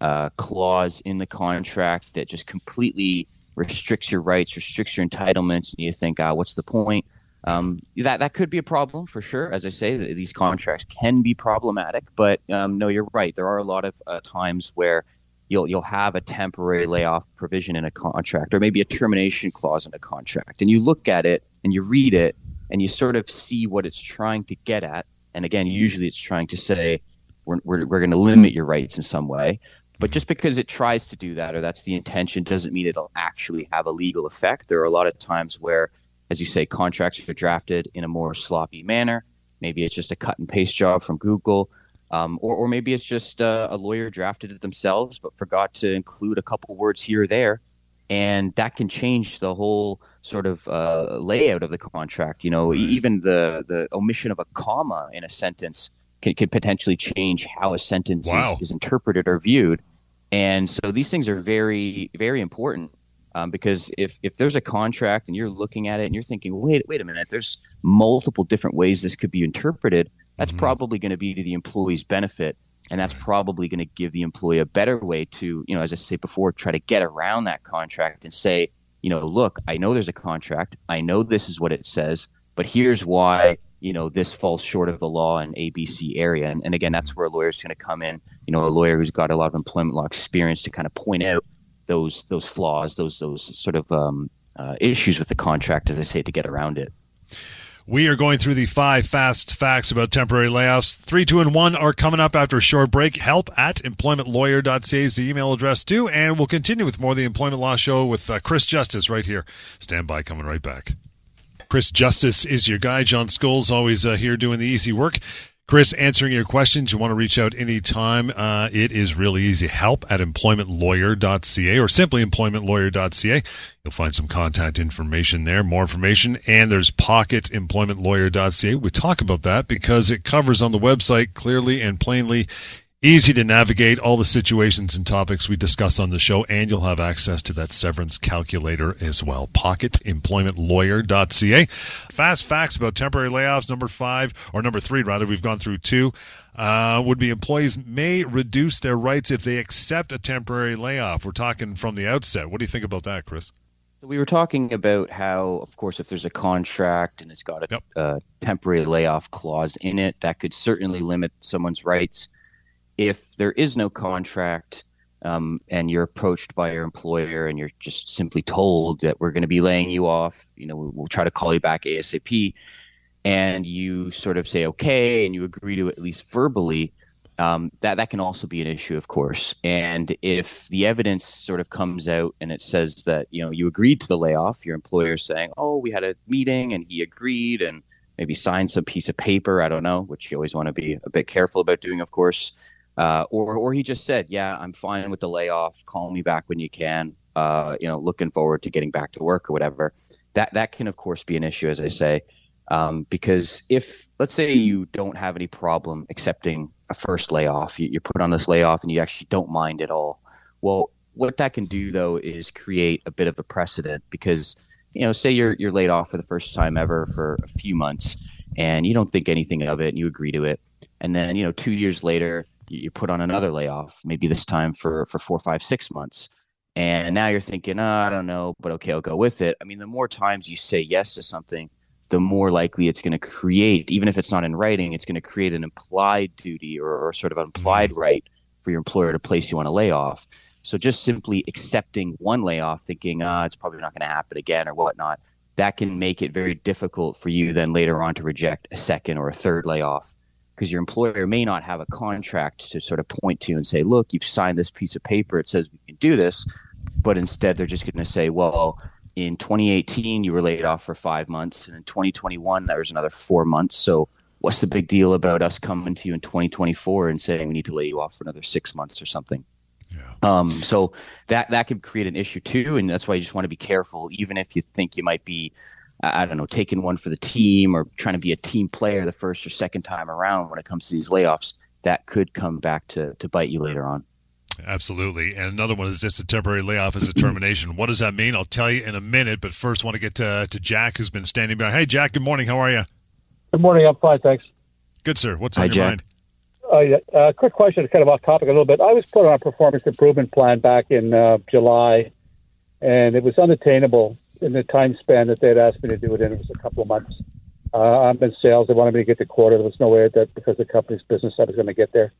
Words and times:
uh, 0.00 0.30
clause 0.30 1.00
in 1.04 1.18
the 1.18 1.26
contract 1.26 2.14
that 2.14 2.28
just 2.28 2.46
completely 2.46 3.28
restricts 3.56 4.10
your 4.10 4.20
rights, 4.20 4.56
restricts 4.56 4.96
your 4.96 5.06
entitlements, 5.06 5.72
and 5.72 5.78
you 5.78 5.92
think, 5.92 6.20
ah, 6.20 6.32
what's 6.32 6.54
the 6.54 6.62
point? 6.62 7.04
Um, 7.44 7.80
that 7.96 8.20
that 8.20 8.34
could 8.34 8.50
be 8.50 8.58
a 8.58 8.62
problem 8.62 9.06
for 9.06 9.20
sure. 9.20 9.52
As 9.52 9.66
I 9.66 9.70
say, 9.70 9.96
these 9.96 10.32
contracts 10.32 10.84
can 10.84 11.22
be 11.22 11.34
problematic, 11.34 12.04
but 12.14 12.40
um, 12.48 12.78
no, 12.78 12.86
you're 12.86 13.08
right. 13.12 13.34
There 13.34 13.48
are 13.48 13.58
a 13.58 13.64
lot 13.64 13.84
of 13.84 14.00
uh, 14.06 14.20
times 14.22 14.70
where 14.76 15.04
you'll 15.48 15.66
you'll 15.66 15.82
have 15.82 16.14
a 16.14 16.20
temporary 16.20 16.86
layoff 16.86 17.26
provision 17.34 17.74
in 17.74 17.84
a 17.84 17.90
contract, 17.90 18.54
or 18.54 18.60
maybe 18.60 18.80
a 18.80 18.84
termination 18.84 19.50
clause 19.50 19.86
in 19.86 19.92
a 19.92 19.98
contract, 19.98 20.62
and 20.62 20.70
you 20.70 20.78
look 20.78 21.08
at 21.08 21.26
it 21.26 21.42
and 21.64 21.72
you 21.72 21.82
read 21.82 22.14
it 22.14 22.36
and 22.70 22.80
you 22.80 22.88
sort 22.88 23.16
of 23.16 23.30
see 23.30 23.66
what 23.66 23.86
it's 23.86 24.00
trying 24.00 24.44
to 24.44 24.54
get 24.64 24.82
at. 24.82 25.06
And 25.34 25.44
again, 25.44 25.66
usually 25.66 26.06
it's 26.06 26.16
trying 26.16 26.46
to 26.48 26.56
say, 26.56 27.02
we're, 27.44 27.58
we're, 27.64 27.86
we're 27.86 27.98
going 28.00 28.10
to 28.10 28.16
limit 28.16 28.52
your 28.52 28.64
rights 28.64 28.96
in 28.96 29.02
some 29.02 29.28
way. 29.28 29.60
But 29.98 30.10
just 30.10 30.26
because 30.26 30.58
it 30.58 30.68
tries 30.68 31.06
to 31.08 31.16
do 31.16 31.34
that 31.36 31.54
or 31.54 31.60
that's 31.60 31.82
the 31.82 31.94
intention 31.94 32.42
doesn't 32.42 32.72
mean 32.72 32.86
it'll 32.86 33.10
actually 33.14 33.68
have 33.72 33.86
a 33.86 33.90
legal 33.90 34.26
effect. 34.26 34.68
There 34.68 34.80
are 34.80 34.86
a 34.86 34.90
lot 34.90 35.06
of 35.06 35.18
times 35.18 35.60
where, 35.60 35.90
as 36.30 36.40
you 36.40 36.46
say, 36.46 36.66
contracts 36.66 37.28
are 37.28 37.34
drafted 37.34 37.88
in 37.94 38.04
a 38.04 38.08
more 38.08 38.34
sloppy 38.34 38.82
manner. 38.82 39.24
Maybe 39.60 39.84
it's 39.84 39.94
just 39.94 40.10
a 40.10 40.16
cut 40.16 40.38
and 40.38 40.48
paste 40.48 40.74
job 40.74 41.02
from 41.02 41.18
Google. 41.18 41.70
Um, 42.10 42.38
or, 42.42 42.56
or 42.56 42.68
maybe 42.68 42.92
it's 42.92 43.04
just 43.04 43.40
uh, 43.40 43.68
a 43.70 43.76
lawyer 43.76 44.10
drafted 44.10 44.52
it 44.52 44.60
themselves 44.60 45.18
but 45.18 45.32
forgot 45.32 45.72
to 45.74 45.90
include 45.90 46.36
a 46.36 46.42
couple 46.42 46.76
words 46.76 47.00
here 47.00 47.22
or 47.22 47.26
there 47.26 47.62
and 48.12 48.54
that 48.56 48.76
can 48.76 48.90
change 48.90 49.38
the 49.38 49.54
whole 49.54 49.98
sort 50.20 50.44
of 50.44 50.68
uh, 50.68 51.16
layout 51.18 51.62
of 51.62 51.70
the 51.70 51.78
contract. 51.78 52.44
You 52.44 52.50
know, 52.50 52.74
even 52.74 53.22
the 53.22 53.64
the 53.66 53.88
omission 53.90 54.30
of 54.30 54.38
a 54.38 54.44
comma 54.52 55.08
in 55.14 55.24
a 55.24 55.30
sentence 55.30 55.88
can, 56.20 56.34
can 56.34 56.50
potentially 56.50 56.94
change 56.94 57.46
how 57.46 57.72
a 57.72 57.78
sentence 57.78 58.28
wow. 58.28 58.52
is, 58.52 58.68
is, 58.68 58.70
interpreted 58.70 59.26
or 59.26 59.40
viewed. 59.40 59.80
And 60.30 60.68
so 60.68 60.92
these 60.92 61.10
things 61.10 61.26
are 61.26 61.40
very 61.40 62.10
very 62.18 62.42
important 62.42 62.92
um, 63.34 63.50
because 63.50 63.90
if 63.96 64.18
if 64.22 64.36
there's 64.36 64.56
a 64.56 64.60
contract 64.60 65.28
and 65.28 65.34
you're 65.34 65.48
looking 65.48 65.88
at 65.88 65.98
it 65.98 66.04
and 66.04 66.14
you're 66.14 66.22
thinking, 66.22 66.60
wait 66.60 66.82
wait 66.88 67.00
a 67.00 67.04
minute, 67.04 67.28
there's 67.30 67.56
multiple 67.82 68.44
different 68.44 68.76
ways 68.76 69.00
this 69.00 69.16
could 69.16 69.30
be 69.30 69.42
interpreted. 69.42 70.10
That's 70.36 70.50
mm-hmm. 70.50 70.58
probably 70.58 70.98
going 70.98 71.12
to 71.12 71.16
be 71.16 71.32
to 71.32 71.42
the 71.42 71.54
employee's 71.54 72.04
benefit 72.04 72.58
and 72.92 73.00
that's 73.00 73.14
probably 73.14 73.68
going 73.68 73.78
to 73.78 73.86
give 73.86 74.12
the 74.12 74.20
employee 74.20 74.58
a 74.58 74.66
better 74.66 74.98
way 74.98 75.24
to 75.24 75.64
you 75.66 75.74
know 75.74 75.80
as 75.80 75.92
i 75.92 75.96
say 75.96 76.14
before 76.16 76.52
try 76.52 76.70
to 76.70 76.78
get 76.78 77.02
around 77.02 77.44
that 77.44 77.64
contract 77.64 78.24
and 78.24 78.32
say 78.32 78.70
you 79.00 79.10
know 79.10 79.26
look 79.26 79.58
i 79.66 79.76
know 79.76 79.92
there's 79.94 80.08
a 80.08 80.12
contract. 80.12 80.76
I 80.88 81.00
know 81.00 81.24
this 81.24 81.48
is 81.48 81.58
what 81.58 81.72
it 81.72 81.84
says 81.86 82.28
but 82.54 82.66
here's 82.66 83.04
why 83.04 83.56
you 83.80 83.92
know 83.92 84.08
this 84.10 84.34
falls 84.34 84.62
short 84.62 84.88
of 84.88 85.00
the 85.00 85.08
law 85.08 85.38
in 85.38 85.54
abc 85.54 86.12
area. 86.16 86.48
And, 86.48 86.62
and 86.64 86.74
again 86.74 86.92
that's 86.92 87.16
where 87.16 87.26
a 87.26 87.30
lawyer 87.30 87.48
is 87.48 87.60
going 87.60 87.70
to 87.70 87.74
come 87.74 88.02
in 88.02 88.20
you 88.46 88.52
know 88.52 88.64
a 88.64 88.68
lawyer 88.68 88.98
who's 88.98 89.10
got 89.10 89.30
a 89.30 89.36
lot 89.36 89.46
of 89.46 89.54
employment 89.54 89.96
law 89.96 90.04
experience 90.04 90.62
to 90.64 90.70
kind 90.70 90.86
of 90.86 90.94
point 90.94 91.24
out 91.24 91.44
those 91.86 92.24
those 92.24 92.46
flaws 92.46 92.96
those 92.96 93.18
those 93.18 93.58
sort 93.58 93.74
of 93.74 93.90
um, 93.90 94.30
uh, 94.56 94.76
issues 94.80 95.18
with 95.18 95.28
the 95.28 95.34
contract 95.34 95.88
as 95.88 95.98
i 95.98 96.02
say 96.02 96.22
to 96.22 96.30
get 96.30 96.46
around 96.46 96.76
it 96.76 96.92
we 97.86 98.06
are 98.06 98.16
going 98.16 98.38
through 98.38 98.54
the 98.54 98.66
five 98.66 99.06
fast 99.06 99.56
facts 99.56 99.90
about 99.90 100.10
temporary 100.10 100.48
layoffs. 100.48 101.00
Three, 101.00 101.24
two, 101.24 101.40
and 101.40 101.54
one 101.54 101.74
are 101.74 101.92
coming 101.92 102.20
up 102.20 102.36
after 102.36 102.58
a 102.58 102.60
short 102.60 102.90
break. 102.90 103.16
Help 103.16 103.50
at 103.58 103.76
employmentlawyer.ca 103.76 105.02
is 105.02 105.16
the 105.16 105.28
email 105.28 105.52
address 105.52 105.82
too. 105.82 106.08
And 106.08 106.38
we'll 106.38 106.46
continue 106.46 106.84
with 106.84 107.00
more 107.00 107.12
of 107.12 107.16
the 107.16 107.24
Employment 107.24 107.60
Law 107.60 107.76
Show 107.76 108.06
with 108.06 108.28
uh, 108.30 108.40
Chris 108.40 108.66
Justice 108.66 109.10
right 109.10 109.26
here. 109.26 109.44
Stand 109.78 110.06
by, 110.06 110.22
coming 110.22 110.46
right 110.46 110.62
back. 110.62 110.92
Chris 111.68 111.90
Justice 111.90 112.44
is 112.44 112.68
your 112.68 112.78
guy. 112.78 113.02
John 113.02 113.26
Scholes 113.26 113.70
always 113.70 114.04
uh, 114.06 114.12
here 114.16 114.36
doing 114.36 114.58
the 114.58 114.66
easy 114.66 114.92
work. 114.92 115.18
Chris, 115.68 115.92
answering 115.94 116.32
your 116.32 116.44
questions, 116.44 116.92
you 116.92 116.98
want 116.98 117.12
to 117.12 117.14
reach 117.14 117.38
out 117.38 117.54
anytime. 117.54 118.30
Uh, 118.36 118.68
it 118.72 118.92
is 118.92 119.14
really 119.14 119.42
easy. 119.42 119.68
Help 119.68 120.04
at 120.10 120.20
employmentlawyer.ca 120.20 121.78
or 121.78 121.88
simply 121.88 122.22
employmentlawyer.ca. 122.24 123.42
You'll 123.84 123.92
find 123.92 124.14
some 124.14 124.28
contact 124.28 124.78
information 124.78 125.44
there, 125.44 125.62
more 125.62 125.82
information, 125.82 126.36
and 126.46 126.70
there's 126.70 126.90
pocketemploymentlawyer.ca. 126.90 128.74
We 128.74 128.90
talk 128.90 129.20
about 129.20 129.42
that 129.42 129.66
because 129.66 130.10
it 130.10 130.24
covers 130.24 130.60
on 130.60 130.72
the 130.72 130.78
website 130.78 131.32
clearly 131.32 131.80
and 131.80 131.98
plainly 131.98 132.48
Easy 133.04 133.32
to 133.32 133.42
navigate 133.42 133.98
all 133.98 134.16
the 134.16 134.24
situations 134.24 134.96
and 134.96 135.04
topics 135.04 135.48
we 135.48 135.56
discuss 135.56 135.98
on 135.98 136.10
the 136.10 136.20
show, 136.20 136.44
and 136.44 136.70
you'll 136.70 136.82
have 136.82 137.00
access 137.00 137.42
to 137.42 137.52
that 137.52 137.72
severance 137.72 138.16
calculator 138.16 138.94
as 139.00 139.24
well. 139.24 139.48
PocketEmploymentLawyer.ca. 139.48 141.64
Fast 141.64 142.44
facts 142.44 142.76
about 142.76 142.94
temporary 142.94 143.28
layoffs. 143.28 143.68
Number 143.68 143.88
five, 143.88 144.32
or 144.54 144.62
number 144.62 144.78
three, 144.78 145.02
rather, 145.02 145.26
we've 145.26 145.42
gone 145.42 145.58
through 145.58 145.78
two. 145.78 146.12
Uh, 146.54 147.02
would 147.04 147.18
be 147.18 147.30
employees 147.30 147.76
may 147.76 148.22
reduce 148.22 148.78
their 148.78 148.96
rights 148.96 149.32
if 149.32 149.42
they 149.42 149.58
accept 149.58 150.12
a 150.12 150.18
temporary 150.18 150.76
layoff. 150.76 151.24
We're 151.24 151.32
talking 151.32 151.74
from 151.74 151.96
the 151.96 152.06
outset. 152.06 152.50
What 152.50 152.60
do 152.60 152.62
you 152.62 152.68
think 152.68 152.84
about 152.84 153.02
that, 153.02 153.24
Chris? 153.24 153.50
We 154.00 154.16
were 154.16 154.24
talking 154.24 154.72
about 154.72 155.10
how, 155.10 155.58
of 155.60 155.76
course, 155.76 155.98
if 155.98 156.08
there's 156.08 156.24
a 156.24 156.30
contract 156.30 157.20
and 157.20 157.32
it's 157.32 157.42
got 157.42 157.64
a, 157.64 157.66
yep. 157.68 157.82
a 157.96 158.20
temporary 158.40 158.84
layoff 158.84 159.28
clause 159.32 159.74
in 159.80 159.98
it, 159.98 160.20
that 160.20 160.38
could 160.38 160.54
certainly 160.54 161.00
limit 161.00 161.32
someone's 161.40 161.84
rights 161.84 162.28
if 162.98 163.36
there 163.36 163.52
is 163.52 163.76
no 163.76 163.90
contract 163.90 164.84
um, 165.22 165.60
and 165.68 165.90
you're 165.90 166.02
approached 166.02 166.54
by 166.54 166.72
your 166.72 166.84
employer 166.84 167.46
and 167.46 167.58
you're 167.58 167.70
just 167.78 168.14
simply 168.14 168.42
told 168.42 169.00
that 169.00 169.20
we're 169.20 169.30
going 169.30 169.42
to 169.42 169.48
be 169.48 169.60
laying 169.60 169.90
you 169.90 170.06
off, 170.06 170.46
you 170.56 170.66
know, 170.66 170.76
we'll, 170.76 171.06
try 171.06 171.24
to 171.24 171.30
call 171.30 171.54
you 171.54 171.60
back 171.60 171.82
ASAP, 171.82 172.54
and 173.24 173.64
you 173.64 174.10
sort 174.10 174.36
of 174.36 174.48
say 174.48 174.66
okay 174.66 175.24
and 175.24 175.34
you 175.34 175.44
agree 175.44 175.76
to 175.76 175.88
at 175.88 175.98
least 175.98 176.28
verbally, 176.28 176.92
um, 177.38 177.70
that 177.80 177.96
that 177.96 178.10
can 178.10 178.20
also 178.20 178.46
be 178.46 178.60
an 178.60 178.66
issue, 178.66 178.96
of 178.96 179.08
course. 179.08 179.54
And 179.64 180.16
if 180.22 180.68
the 180.68 180.86
evidence 180.86 181.24
sort 181.24 181.60
of 181.60 181.70
comes 181.70 182.08
out 182.08 182.34
and 182.40 182.52
it 182.52 182.60
says 182.60 183.04
that 183.04 183.26
you 183.30 183.44
know 183.44 183.50
you 183.50 183.66
agreed 183.66 184.00
to 184.02 184.08
the 184.08 184.18
layoff, 184.18 184.66
your 184.66 184.74
employer 184.74 185.16
saying, 185.16 185.50
"Oh, 185.56 185.78
we 185.78 185.90
had 185.90 186.04
a 186.04 186.14
meeting 186.26 186.72
and 186.72 186.84
he 186.86 187.00
agreed," 187.00 187.62
and 187.62 187.82
maybe 188.18 188.34
signed 188.34 188.70
some 188.70 188.84
piece 188.84 189.08
of 189.08 189.16
paper. 189.16 189.62
I 189.62 189.68
don't 189.68 189.82
know, 189.82 190.02
which 190.02 190.30
you 190.30 190.36
always 190.36 190.54
want 190.54 190.66
to 190.66 190.72
be 190.72 190.98
a 191.04 191.10
bit 191.10 191.26
careful 191.26 191.60
about 191.60 191.80
doing, 191.80 192.00
of 192.00 192.10
course. 192.10 192.52
Uh, 192.96 193.24
or 193.30 193.56
or 193.56 193.72
he 193.72 193.82
just 193.82 194.04
said, 194.04 194.26
"Yeah, 194.28 194.56
I'm 194.58 194.72
fine 194.72 195.10
with 195.10 195.20
the 195.20 195.28
layoff. 195.28 195.84
Call 195.86 196.10
me 196.10 196.22
back 196.22 196.44
when 196.46 196.58
you 196.58 196.68
can. 196.68 197.14
Uh, 197.34 197.76
you 197.80 197.88
know, 197.88 197.98
looking 197.98 198.30
forward 198.30 198.62
to 198.62 198.70
getting 198.70 198.90
back 198.90 199.12
to 199.12 199.22
work 199.22 199.48
or 199.48 199.52
whatever." 199.52 199.94
That 200.34 200.52
that 200.54 200.72
can 200.72 200.86
of 200.86 200.96
course 200.96 201.24
be 201.24 201.36
an 201.36 201.44
issue, 201.44 201.68
as 201.68 201.80
I 201.80 201.88
say, 201.88 202.22
um, 202.68 203.06
because 203.10 203.62
if 203.68 204.06
let's 204.18 204.34
say 204.34 204.52
you 204.52 204.86
don't 204.92 205.16
have 205.16 205.36
any 205.36 205.46
problem 205.46 206.06
accepting 206.10 206.70
a 206.90 206.94
first 206.94 207.32
layoff, 207.32 207.80
you, 207.80 207.88
you 207.88 208.00
put 208.00 208.20
on 208.20 208.30
this 208.30 208.48
layoff 208.48 208.82
and 208.82 208.90
you 208.90 209.00
actually 209.00 209.26
don't 209.30 209.50
mind 209.50 209.80
at 209.82 209.90
all. 209.90 210.20
Well, 210.60 210.90
what 211.14 211.36
that 211.38 211.54
can 211.54 211.64
do 211.64 211.90
though 211.92 212.16
is 212.16 212.50
create 212.50 213.02
a 213.06 213.10
bit 213.10 213.26
of 213.26 213.38
a 213.38 213.42
precedent 213.42 214.04
because 214.10 214.56
you 214.94 215.02
know, 215.02 215.12
say 215.12 215.30
you're 215.30 215.56
you're 215.58 215.72
laid 215.72 215.88
off 215.88 216.10
for 216.10 216.18
the 216.18 216.22
first 216.22 216.54
time 216.54 216.76
ever 216.76 217.06
for 217.14 217.38
a 217.42 217.48
few 217.48 217.74
months 217.74 218.16
and 218.58 218.86
you 218.86 218.92
don't 218.92 219.10
think 219.10 219.28
anything 219.28 219.62
of 219.62 219.80
it 219.80 219.88
and 219.88 219.98
you 219.98 220.06
agree 220.06 220.32
to 220.32 220.44
it, 220.44 220.60
and 221.00 221.16
then 221.16 221.36
you 221.36 221.44
know 221.44 221.52
two 221.52 221.72
years 221.72 222.04
later 222.04 222.46
you 222.76 222.90
put 222.90 223.10
on 223.10 223.20
another 223.20 223.50
layoff, 223.50 224.00
maybe 224.04 224.26
this 224.26 224.44
time 224.44 224.72
for 224.72 225.06
for 225.06 225.18
four, 225.18 225.38
five, 225.38 225.62
six 225.62 225.90
months. 225.90 226.28
And 226.74 227.14
now 227.14 227.28
you're 227.28 227.40
thinking, 227.40 227.78
oh, 227.78 227.84
I 227.84 228.08
don't 228.08 228.26
know, 228.26 228.54
but 228.58 228.72
okay, 228.72 228.92
I'll 228.92 229.02
go 229.02 229.16
with 229.16 229.42
it. 229.42 229.56
I 229.60 229.64
mean, 229.64 229.78
the 229.78 229.86
more 229.86 230.08
times 230.08 230.48
you 230.48 230.56
say 230.56 230.80
yes 230.80 231.14
to 231.14 231.22
something, 231.22 231.68
the 232.08 232.18
more 232.18 232.50
likely 232.50 232.88
it's 232.88 233.02
going 233.02 233.12
to 233.12 233.18
create, 233.18 233.90
even 233.90 234.08
if 234.08 234.16
it's 234.16 234.30
not 234.30 234.42
in 234.42 234.56
writing, 234.56 234.94
it's 234.94 235.04
going 235.04 235.16
to 235.16 235.20
create 235.20 235.52
an 235.52 235.64
implied 235.64 236.34
duty 236.36 236.80
or, 236.80 237.08
or 237.08 237.12
sort 237.12 237.32
of 237.32 237.38
an 237.38 237.44
implied 237.44 237.90
mm-hmm. 237.90 238.00
right 238.00 238.24
for 238.62 238.70
your 238.70 238.78
employer 238.78 239.12
to 239.12 239.18
place 239.18 239.50
you 239.50 239.58
on 239.58 239.66
a 239.66 239.70
layoff. 239.70 240.26
So 240.62 240.78
just 240.78 241.02
simply 241.02 241.44
accepting 241.46 242.14
one 242.18 242.42
layoff, 242.42 242.82
thinking, 242.82 243.20
ah, 243.22 243.44
it's 243.44 243.56
probably 243.56 243.80
not 243.80 243.92
going 243.92 244.08
to 244.08 244.14
happen 244.14 244.38
again 244.38 244.68
or 244.68 244.74
whatnot, 244.74 245.20
that 245.56 245.76
can 245.76 245.98
make 245.98 246.22
it 246.22 246.32
very 246.32 246.54
difficult 246.54 247.16
for 247.16 247.28
you 247.28 247.52
then 247.52 247.72
later 247.72 248.02
on 248.02 248.14
to 248.14 248.22
reject 248.22 248.68
a 248.70 248.76
second 248.76 249.18
or 249.18 249.28
a 249.28 249.34
third 249.34 249.66
layoff 249.66 250.16
because 250.62 250.70
your 250.70 250.78
employer 250.78 251.26
may 251.26 251.44
not 251.44 251.64
have 251.64 251.80
a 251.80 251.86
contract 251.86 252.70
to 252.70 252.80
sort 252.80 253.00
of 253.00 253.08
point 253.08 253.40
to 253.40 253.52
and 253.54 253.66
say, 253.66 253.82
look, 253.82 254.12
you've 254.12 254.22
signed 254.22 254.56
this 254.56 254.70
piece 254.70 254.94
of 254.94 255.02
paper. 255.02 255.40
It 255.40 255.48
says 255.48 255.68
we 255.72 255.78
can 255.88 255.96
do 255.96 256.14
this. 256.14 256.46
But 257.00 257.18
instead, 257.18 257.56
they're 257.56 257.66
just 257.66 257.84
going 257.84 258.04
to 258.04 258.08
say, 258.08 258.30
well, 258.30 258.80
in 259.16 259.36
2018, 259.36 260.22
you 260.22 260.32
were 260.32 260.40
laid 260.40 260.64
off 260.64 260.84
for 260.84 260.94
five 260.94 261.28
months. 261.28 261.66
And 261.66 261.76
in 261.76 261.82
2021, 261.82 262.66
there 262.66 262.78
was 262.78 262.92
another 262.92 263.10
four 263.10 263.44
months. 263.44 263.74
So 263.74 264.08
what's 264.38 264.60
the 264.60 264.68
big 264.68 264.86
deal 264.86 265.14
about 265.14 265.42
us 265.42 265.58
coming 265.58 265.96
to 265.96 266.06
you 266.06 266.14
in 266.14 266.20
2024 266.20 267.08
and 267.08 267.20
saying 267.20 267.48
we 267.48 267.54
need 267.54 267.64
to 267.64 267.74
lay 267.74 267.86
you 267.86 268.00
off 268.00 268.16
for 268.16 268.22
another 268.22 268.42
six 268.42 268.72
months 268.72 269.02
or 269.02 269.06
something? 269.06 269.44
Yeah. 269.92 270.02
Um, 270.22 270.48
so 270.48 270.92
that 271.26 271.50
that 271.50 271.66
could 271.66 271.82
create 271.82 272.06
an 272.06 272.14
issue 272.14 272.38
too, 272.38 272.76
and 272.76 272.88
that's 272.88 273.08
why 273.08 273.16
you 273.16 273.20
just 273.20 273.34
want 273.34 273.44
to 273.44 273.48
be 273.48 273.56
careful, 273.56 274.08
even 274.12 274.36
if 274.36 274.54
you 274.54 274.62
think 274.74 274.96
you 274.96 275.02
might 275.02 275.24
be 275.24 275.52
I 276.02 276.26
don't 276.26 276.36
know, 276.36 276.46
taking 276.46 276.82
one 276.82 276.96
for 276.96 277.10
the 277.10 277.16
team 277.16 277.76
or 277.76 277.86
trying 277.96 278.14
to 278.14 278.18
be 278.18 278.32
a 278.32 278.36
team 278.36 278.68
player 278.68 279.04
the 279.04 279.12
first 279.12 279.46
or 279.46 279.50
second 279.50 279.82
time 279.82 280.10
around 280.10 280.50
when 280.50 280.58
it 280.58 280.64
comes 280.64 280.88
to 280.88 280.94
these 280.94 281.08
layoffs, 281.08 281.54
that 281.82 282.06
could 282.06 282.34
come 282.34 282.58
back 282.58 282.88
to, 282.88 283.14
to 283.14 283.28
bite 283.28 283.50
you 283.50 283.60
later 283.60 283.84
on. 283.86 284.04
Absolutely. 284.66 285.34
And 285.34 285.52
another 285.52 285.74
one 285.74 285.88
is 285.88 286.00
this 286.00 286.18
a 286.18 286.26
temporary 286.26 286.62
layoff 286.62 286.96
as 286.96 287.08
a 287.08 287.12
termination. 287.12 287.76
what 287.76 287.86
does 287.86 288.00
that 288.00 288.14
mean? 288.14 288.34
I'll 288.34 288.44
tell 288.44 288.70
you 288.70 288.82
in 288.82 288.94
a 288.94 289.00
minute, 289.00 289.40
but 289.40 289.54
first 289.54 289.84
I 289.84 289.86
want 289.86 289.94
to 289.94 290.00
get 290.00 290.14
to, 290.16 290.46
to 290.50 290.60
Jack, 290.60 290.98
who's 290.98 291.10
been 291.10 291.24
standing 291.24 291.56
by. 291.56 291.70
Hey, 291.70 291.86
Jack, 291.86 292.12
good 292.12 292.22
morning. 292.22 292.46
How 292.46 292.58
are 292.58 292.70
you? 292.70 292.82
Good 293.52 293.60
morning. 293.60 293.86
I'm 293.86 293.96
fine, 293.96 294.18
thanks. 294.18 294.44
Good, 295.04 295.18
sir. 295.18 295.36
What's 295.36 295.56
Hi, 295.56 295.64
on 295.64 295.68
your 295.68 295.74
Jack. 295.74 295.88
mind? 295.88 296.02
Uh, 296.72 296.80
yeah, 296.80 296.96
uh, 297.12 297.32
quick 297.32 297.52
question, 297.52 297.86
kind 297.88 298.02
of 298.02 298.08
off 298.08 298.22
topic 298.22 298.48
a 298.48 298.50
little 298.50 298.64
bit. 298.64 298.80
I 298.80 298.92
was 298.92 299.04
put 299.04 299.26
on 299.26 299.34
a 299.34 299.38
performance 299.38 299.86
improvement 299.86 300.32
plan 300.32 300.60
back 300.60 300.86
in 300.90 301.12
uh, 301.12 301.38
July, 301.50 302.12
and 302.80 303.14
it 303.14 303.22
was 303.22 303.36
unattainable 303.38 304.16
in 304.42 304.52
the 304.52 304.62
time 304.64 304.96
span 305.00 305.28
that 305.28 305.40
they'd 305.40 305.58
asked 305.58 305.82
me 305.82 305.88
to 305.90 305.96
do 305.96 306.14
it 306.14 306.20
in. 306.20 306.32
It 306.32 306.38
was 306.38 306.50
a 306.54 306.58
couple 306.58 306.82
of 306.82 306.88
months. 306.88 307.14
Uh, 307.74 308.02
I'm 308.02 308.22
in 308.22 308.34
sales. 308.42 308.66
They 308.66 308.74
wanted 308.74 308.94
me 308.94 309.00
to 309.00 309.04
get 309.04 309.18
the 309.18 309.24
quarter. 309.24 309.56
There 309.56 309.64
was 309.64 309.80
no 309.80 309.88
way 309.88 310.08
that 310.12 310.34
because 310.34 310.56
the 310.56 310.64
company's 310.64 311.02
business 311.08 311.34
I 311.38 311.44
was 311.44 311.54
going 311.54 311.68
to 311.68 311.74
get 311.74 311.92
there. 311.92 312.12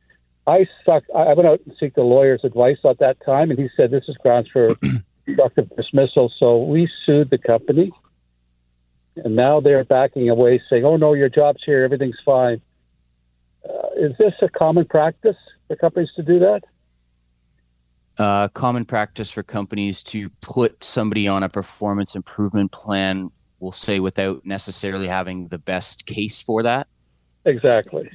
I 0.47 0.67
sucked. 0.85 1.09
I 1.15 1.33
went 1.33 1.47
out 1.47 1.61
and 1.65 1.75
seek 1.79 1.95
the 1.95 2.01
lawyer's 2.01 2.41
advice 2.43 2.77
at 2.89 2.99
that 2.99 3.17
time, 3.25 3.49
and 3.49 3.59
he 3.59 3.69
said 3.77 3.91
this 3.91 4.03
is 4.07 4.17
grounds 4.17 4.49
for 4.51 4.69
constructive 5.25 5.69
dismissal. 5.77 6.31
So 6.39 6.63
we 6.63 6.89
sued 7.05 7.29
the 7.29 7.37
company, 7.37 7.91
and 9.15 9.35
now 9.35 9.61
they're 9.61 9.83
backing 9.83 10.29
away, 10.29 10.61
saying, 10.69 10.83
"Oh 10.85 10.97
no, 10.97 11.13
your 11.13 11.29
job's 11.29 11.61
here. 11.65 11.83
Everything's 11.83 12.19
fine." 12.25 12.61
Uh, 13.63 13.87
is 13.95 14.17
this 14.17 14.33
a 14.41 14.49
common 14.49 14.85
practice 14.85 15.37
for 15.67 15.75
companies 15.77 16.09
to 16.15 16.23
do 16.23 16.39
that? 16.39 16.63
Uh, 18.17 18.47
common 18.49 18.85
practice 18.85 19.31
for 19.31 19.43
companies 19.43 20.03
to 20.03 20.29
put 20.41 20.83
somebody 20.83 21.27
on 21.27 21.43
a 21.43 21.49
performance 21.49 22.15
improvement 22.15 22.71
plan, 22.71 23.31
we'll 23.59 23.71
say, 23.71 23.99
without 23.99 24.45
necessarily 24.45 25.07
having 25.07 25.47
the 25.47 25.57
best 25.57 26.05
case 26.05 26.41
for 26.41 26.63
that? 26.63 26.87
Exactly. 27.45 28.09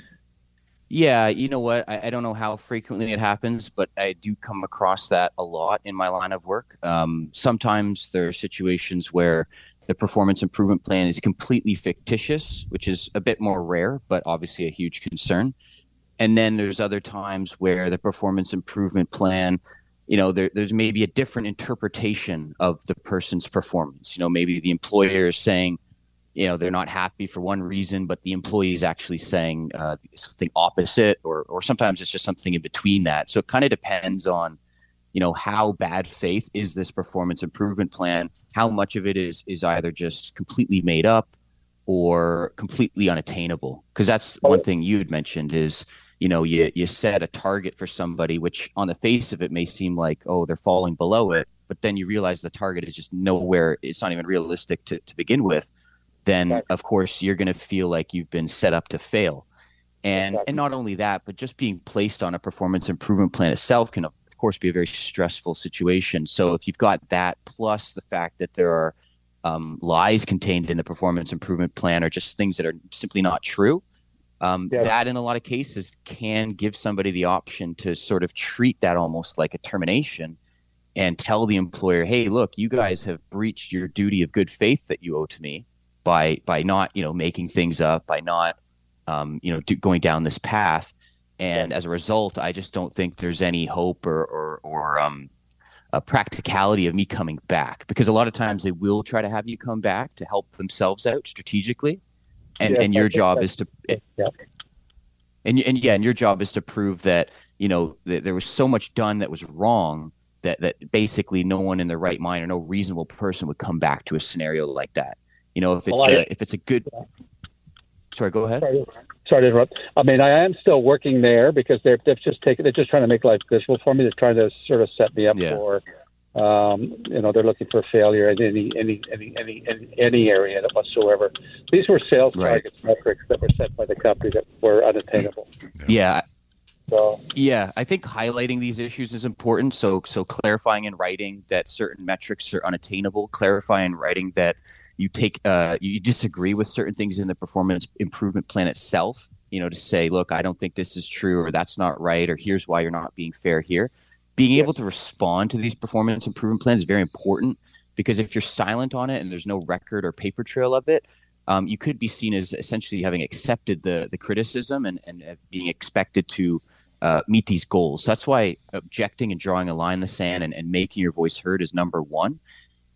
Yeah, 0.89 1.29
you 1.29 1.49
know 1.49 1.61
what? 1.61 1.87
I, 1.87 2.07
I, 2.07 2.11
don't 2.11 2.23
know 2.23 2.33
how 2.33 2.57
frequently 2.57 3.13
it 3.13 3.19
happens, 3.19 3.69
but 3.69 3.91
I 3.99 4.15
do 4.15 4.35
come 4.37 4.65
across 4.65 5.09
that 5.09 5.33
a 5.37 5.45
lot 5.45 5.83
in 5.85 5.95
my 5.95 6.09
line 6.09 6.33
of 6.33 6.47
work. 6.47 6.77
Um, 6.83 7.29
sometimes 7.33 8.11
there 8.11 8.27
are 8.27 8.33
situations 8.33 9.13
where 9.13 9.49
the 9.87 9.95
performance 9.95 10.43
improvement 10.43 10.85
plan 10.85 11.07
is 11.07 11.21
completely 11.21 11.75
fictitious, 11.75 12.65
which 12.71 12.89
is 12.89 13.11
a 13.15 13.21
bit 13.21 13.39
more 13.39 13.63
rare, 13.63 14.01
but 14.09 14.23
obviously 14.25 14.67
a 14.67 14.71
huge 14.71 15.03
concern. 15.03 15.53
And 16.19 16.37
then 16.37 16.57
there's 16.57 16.81
other 16.81 17.01
times 17.01 17.53
where 17.53 17.91
the 17.91 17.99
performance 17.99 18.55
improvement 18.55 19.11
plan 19.11 19.61
you 20.09 20.17
know 20.17 20.33
there, 20.33 20.51
there's 20.55 20.73
maybe 20.73 21.05
a 21.05 21.07
different 21.07 21.47
interpretation 21.47 22.55
of 22.59 22.85
the 22.87 22.95
person's 22.95 23.47
performance. 23.47 24.17
You 24.17 24.23
know 24.23 24.29
maybe 24.29 24.59
the 24.59 24.71
employer 24.71 25.29
is 25.29 25.37
saying 25.37 25.79
you 26.35 26.47
know 26.47 26.57
they're 26.57 26.71
not 26.71 26.89
happy 26.89 27.27
for 27.27 27.41
one 27.41 27.63
reason, 27.63 28.07
but 28.07 28.23
the 28.23 28.33
employee 28.33 28.73
is 28.73 28.83
actually 28.83 29.19
saying 29.19 29.71
uh, 29.75 29.97
something 30.17 30.49
opposite, 30.57 31.19
or 31.25 31.43
or 31.43 31.61
sometimes 31.61 32.01
it's 32.01 32.11
just 32.11 32.25
something 32.25 32.55
in 32.55 32.63
between 32.63 33.05
that. 33.05 33.29
So 33.29 33.39
it 33.39 33.47
kind 33.47 33.65
of 33.65 33.71
depends 33.71 34.27
on 34.27 34.59
you 35.13 35.21
know 35.21 35.35
how 35.35 35.73
bad 35.73 36.09
faith 36.09 36.49
is 36.55 36.75
this 36.75 36.91
performance 36.91 37.43
improvement 37.43 37.93
plan? 37.93 38.31
How 38.55 38.69
much 38.69 38.97
of 38.97 39.07
it 39.07 39.19
is 39.19 39.45
is 39.47 39.63
either 39.63 39.93
just 39.93 40.35
completely 40.35 40.81
made 40.81 41.05
up 41.05 41.37
or 41.85 42.55
completely 42.57 43.11
unattainable? 43.11 43.85
Because 43.93 44.07
that's 44.07 44.37
one 44.37 44.63
thing 44.63 44.83
you 44.83 44.97
had 44.97 45.11
mentioned 45.11 45.53
is 45.53 45.85
you 46.19 46.29
know 46.29 46.43
you 46.43 46.71
you 46.75 46.87
set 46.87 47.23
a 47.23 47.27
target 47.27 47.75
for 47.75 47.87
somebody 47.87 48.39
which 48.39 48.71
on 48.77 48.89
the 48.89 48.95
face 48.95 49.33
of 49.33 49.43
it 49.43 49.53
may 49.53 49.65
seem 49.65 49.97
like 49.97 50.23
oh 50.27 50.45
they're 50.47 50.57
falling 50.57 50.95
below 50.95 51.33
it 51.33 51.49
but 51.69 51.81
then 51.83 51.97
you 51.97 52.07
realize 52.07 52.41
the 52.41 52.51
target 52.51 52.85
is 52.85 52.95
just 52.95 53.13
nowhere 53.13 53.79
it's 53.83 54.03
not 54.03 54.13
even 54.13 54.27
realistic 54.27 54.85
to, 54.85 54.99
to 55.01 55.17
begin 55.17 55.45
with 55.45 55.73
then 56.25 56.51
right. 56.51 56.65
of 56.71 56.83
course 56.83 57.23
you're 57.23 57.35
going 57.35 57.47
to 57.47 57.55
feel 57.55 57.89
like 57.89 58.13
you've 58.13 58.31
been 58.31 58.49
set 58.49 58.73
up 58.73 58.89
to 58.89 58.99
fail 58.99 59.47
and 60.05 60.35
exactly. 60.35 60.49
and 60.49 60.57
not 60.57 60.73
only 60.73 60.95
that 60.95 61.23
but 61.25 61.37
just 61.37 61.57
being 61.57 61.79
placed 61.81 62.23
on 62.23 62.35
a 62.35 62.39
performance 62.39 62.89
improvement 62.89 63.33
plan 63.33 63.53
itself 63.53 63.93
can 63.93 64.05
of 64.05 64.13
course 64.39 64.59
be 64.59 64.69
a 64.69 64.73
very 64.73 64.87
stressful 64.87 65.55
situation 65.55 66.27
so 66.27 66.55
if 66.55 66.67
you've 66.67 66.79
got 66.79 67.07
that 67.09 67.39
plus 67.45 67.93
the 67.93 68.03
fact 68.03 68.39
that 68.39 68.53
there 68.55 68.73
are 68.73 68.95
um, 69.45 69.79
lies 69.81 70.25
contained 70.25 70.69
in 70.69 70.77
the 70.77 70.85
performance 70.85 71.33
improvement 71.33 71.75
plan 71.77 72.03
or 72.03 72.11
just 72.11 72.37
things 72.37 72.57
that 72.57 72.67
are 72.67 72.75
simply 72.91 73.23
not 73.23 73.43
true 73.43 73.83
um, 74.41 74.69
yes. 74.71 74.85
that 74.85 75.07
in 75.09 75.17
a 75.17 75.21
lot 75.21 75.37
of 75.37 75.43
cases 75.43 75.97
can 76.05 76.51
give 76.51 76.77
somebody 76.77 77.11
the 77.11 77.25
option 77.25 77.75
to 77.77 77.95
sort 77.95 78.23
of 78.23 78.33
treat 78.35 78.81
that 78.81 78.97
almost 78.97 79.39
like 79.39 79.55
a 79.55 79.59
termination 79.59 80.37
and 80.97 81.19
tell 81.19 81.47
the 81.47 81.57
employer 81.57 82.05
hey 82.05 82.29
look 82.29 82.53
you 82.57 82.69
guys 82.69 83.05
have 83.05 83.21
breached 83.31 83.73
your 83.73 83.89
duty 83.89 84.23
of 84.23 84.33
good 84.33 84.51
faith 84.51 84.87
that 84.87 85.03
you 85.03 85.17
owe 85.17 85.27
to 85.27 85.41
me 85.43 85.67
by 86.05 86.39
by 86.47 86.63
not 86.63 86.91
you 86.95 87.03
know 87.03 87.13
making 87.13 87.49
things 87.49 87.81
up 87.81 88.07
by 88.07 88.21
not 88.21 88.59
um, 89.07 89.41
you 89.43 89.53
know 89.53 89.61
do, 89.61 89.75
going 89.75 90.01
down 90.01 90.23
this 90.23 90.39
path. 90.39 90.93
And 91.41 91.73
as 91.73 91.85
a 91.85 91.89
result 91.89 92.37
i 92.37 92.51
just 92.51 92.73
don't 92.73 92.93
think 92.93 93.17
there's 93.17 93.43
any 93.43 93.65
hope 93.65 94.07
or 94.07 94.25
or, 94.25 94.61
or 94.65 94.99
um, 94.99 95.31
a 95.93 96.01
practicality 96.01 96.87
of 96.87 96.95
me 96.95 97.05
coming 97.05 97.39
back 97.49 97.87
because 97.87 98.09
a 98.09 98.13
lot 98.13 98.27
of 98.27 98.35
times 98.35 98.63
they 98.63 98.73
will 98.73 99.03
try 99.03 99.23
to 99.23 99.29
have 99.29 99.49
you 99.49 99.57
come 99.57 99.81
back 99.81 100.15
to 100.17 100.25
help 100.25 100.51
themselves 100.53 101.07
out 101.07 101.27
strategically 101.27 102.01
and 102.61 102.75
yeah, 102.75 102.83
and 102.83 102.95
your 102.95 103.09
job 103.09 103.43
is 103.43 103.57
to 103.57 103.67
yeah. 103.89 103.97
Eh, 104.19 104.29
and 105.45 105.61
and 105.61 105.79
yeah 105.79 105.95
and 105.95 106.05
your 106.05 106.13
job 106.13 106.43
is 106.43 106.53
to 106.53 106.63
prove 106.63 107.03
that 107.03 107.31
you 107.59 107.69
know 107.69 107.97
that 108.05 108.25
there 108.25 108.35
was 108.35 108.45
so 108.45 108.69
much 108.69 108.95
done 108.95 109.19
that 109.19 109.31
was 109.31 109.45
wrong 109.45 110.13
that 110.43 110.61
that 110.61 110.91
basically 110.93 111.43
no 111.45 111.61
one 111.61 111.81
in 111.81 111.89
their 111.89 111.99
right 111.99 112.21
mind 112.21 112.43
or 112.45 112.47
no 112.47 112.59
reasonable 112.59 113.07
person 113.07 113.49
would 113.49 113.59
come 113.59 113.79
back 113.79 114.05
to 114.05 114.15
a 114.15 114.21
scenario 114.21 114.67
like 114.67 114.93
that. 114.95 115.19
You 115.55 115.61
know 115.61 115.75
if 115.75 115.89
it's 115.89 116.01
well, 116.01 116.11
a, 116.11 116.27
if 116.31 116.43
it's 116.43 116.53
a 116.53 116.59
good 116.59 116.87
sorry 118.15 118.31
go 118.31 118.45
ahead. 118.45 118.63
Sorry, 118.63 118.85
sorry 119.29 119.43
to 119.43 119.49
interrupt. 119.49 119.75
I 119.97 120.03
mean 120.03 120.21
i 120.21 120.45
am 120.45 120.55
still 120.61 120.83
working 120.83 121.21
there 121.23 121.53
because 121.53 121.81
they're 121.83 121.99
they've 122.05 122.21
just 122.21 122.43
taken 122.43 122.63
they're 122.63 122.73
just 122.73 122.91
trying 122.91 123.03
to 123.03 123.09
make 123.09 123.25
life 123.25 123.41
miserable 123.51 123.79
for 123.83 123.95
me. 123.95 124.05
They're 124.05 124.13
trying 124.19 124.37
to 124.37 124.51
sort 124.67 124.83
of 124.83 124.91
set 124.97 125.15
me 125.17 125.27
up 125.27 125.37
yeah. 125.39 125.57
for 125.57 125.83
um, 126.39 126.95
you 127.07 127.21
know, 127.21 127.33
they're 127.33 127.43
looking 127.43 127.67
for 127.71 127.83
failure 127.91 128.31
in 128.31 128.41
any 128.43 128.71
any 128.77 129.01
any 129.13 129.35
any 129.37 129.65
any, 129.67 129.95
any 129.99 130.29
area 130.29 130.63
whatsoever. 130.73 131.33
These 131.73 131.89
were 131.89 132.01
sales 132.11 132.37
right. 132.37 132.63
targets 132.63 132.85
metrics 132.85 133.25
that 133.29 133.41
were 133.41 133.49
set 133.57 133.75
by 133.77 133.87
the 133.87 133.97
company 133.97 134.31
that 134.35 134.45
were 134.61 134.85
unattainable. 134.85 135.49
Yeah. 135.87 136.23
So 136.91 137.21
yeah, 137.35 137.73
I 137.77 137.85
think 137.85 138.03
highlighting 138.05 138.61
these 138.61 138.79
issues 138.79 139.15
is 139.15 139.25
important. 139.25 139.75
So 139.75 140.03
so 140.07 140.25
clarifying 140.25 140.85
in 140.85 140.95
writing 140.97 141.45
that 141.49 141.69
certain 141.69 142.05
metrics 142.05 142.53
are 142.55 142.65
unattainable, 142.65 143.29
clarifying 143.29 143.93
in 143.93 143.95
writing 143.97 144.33
that 144.37 144.57
you 144.97 145.09
take 145.09 145.41
uh, 145.45 145.77
you 145.81 146.01
disagree 146.01 146.55
with 146.55 146.67
certain 146.67 146.95
things 146.95 147.19
in 147.19 147.29
the 147.29 147.35
performance 147.35 147.89
improvement 147.99 148.49
plan 148.49 148.69
itself. 148.69 149.29
You 149.51 149.61
know, 149.61 149.69
to 149.69 149.77
say, 149.77 150.11
look, 150.11 150.31
I 150.31 150.43
don't 150.43 150.59
think 150.59 150.75
this 150.75 150.97
is 150.97 151.09
true, 151.09 151.41
or 151.41 151.51
that's 151.51 151.79
not 151.79 151.99
right, 152.01 152.29
or 152.29 152.37
here's 152.37 152.69
why 152.69 152.83
you're 152.83 152.91
not 152.91 153.15
being 153.15 153.33
fair 153.33 153.63
here 153.63 153.91
being 154.39 154.61
able 154.61 154.73
to 154.73 154.85
respond 154.85 155.51
to 155.51 155.57
these 155.57 155.75
performance 155.75 156.25
improvement 156.25 156.63
plans 156.63 156.83
is 156.83 156.87
very 156.87 157.03
important 157.03 157.59
because 157.97 158.21
if 158.21 158.37
you're 158.37 158.41
silent 158.41 158.95
on 158.95 159.11
it 159.11 159.21
and 159.21 159.33
there's 159.33 159.47
no 159.47 159.59
record 159.67 160.05
or 160.05 160.13
paper 160.13 160.45
trail 160.45 160.77
of 160.77 160.89
it, 160.89 161.09
um, 161.49 161.67
you 161.67 161.77
could 161.77 161.99
be 161.99 162.07
seen 162.07 162.33
as 162.35 162.53
essentially 162.53 163.03
having 163.03 163.21
accepted 163.21 163.83
the 163.83 164.07
the 164.13 164.17
criticism 164.17 164.87
and, 164.87 165.01
and 165.09 165.25
uh, 165.25 165.35
being 165.51 165.67
expected 165.67 166.29
to 166.29 166.63
uh, 167.03 167.23
meet 167.27 167.47
these 167.47 167.65
goals. 167.65 168.05
So 168.05 168.13
that's 168.13 168.29
why 168.29 168.57
objecting 168.73 169.33
and 169.33 169.41
drawing 169.41 169.69
a 169.69 169.75
line 169.75 169.95
in 169.95 170.01
the 170.01 170.07
sand 170.07 170.45
and, 170.45 170.55
and 170.55 170.71
making 170.71 171.03
your 171.03 171.13
voice 171.13 171.37
heard 171.37 171.61
is 171.61 171.75
number 171.75 172.01
one. 172.01 172.39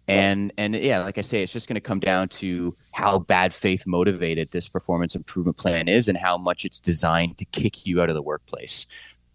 And 0.06 0.52
and 0.58 0.76
yeah, 0.76 1.02
like 1.02 1.18
I 1.18 1.22
say, 1.22 1.42
it's 1.42 1.52
just 1.52 1.66
going 1.66 1.74
to 1.74 1.80
come 1.80 1.98
down 1.98 2.28
to 2.40 2.76
how 2.92 3.18
bad 3.18 3.52
faith 3.52 3.84
motivated 3.84 4.52
this 4.52 4.68
performance 4.68 5.16
improvement 5.16 5.56
plan 5.56 5.88
is 5.88 6.08
and 6.08 6.16
how 6.16 6.38
much 6.38 6.64
it's 6.64 6.80
designed 6.80 7.38
to 7.38 7.44
kick 7.46 7.84
you 7.84 8.00
out 8.00 8.10
of 8.10 8.14
the 8.14 8.22
workplace. 8.22 8.86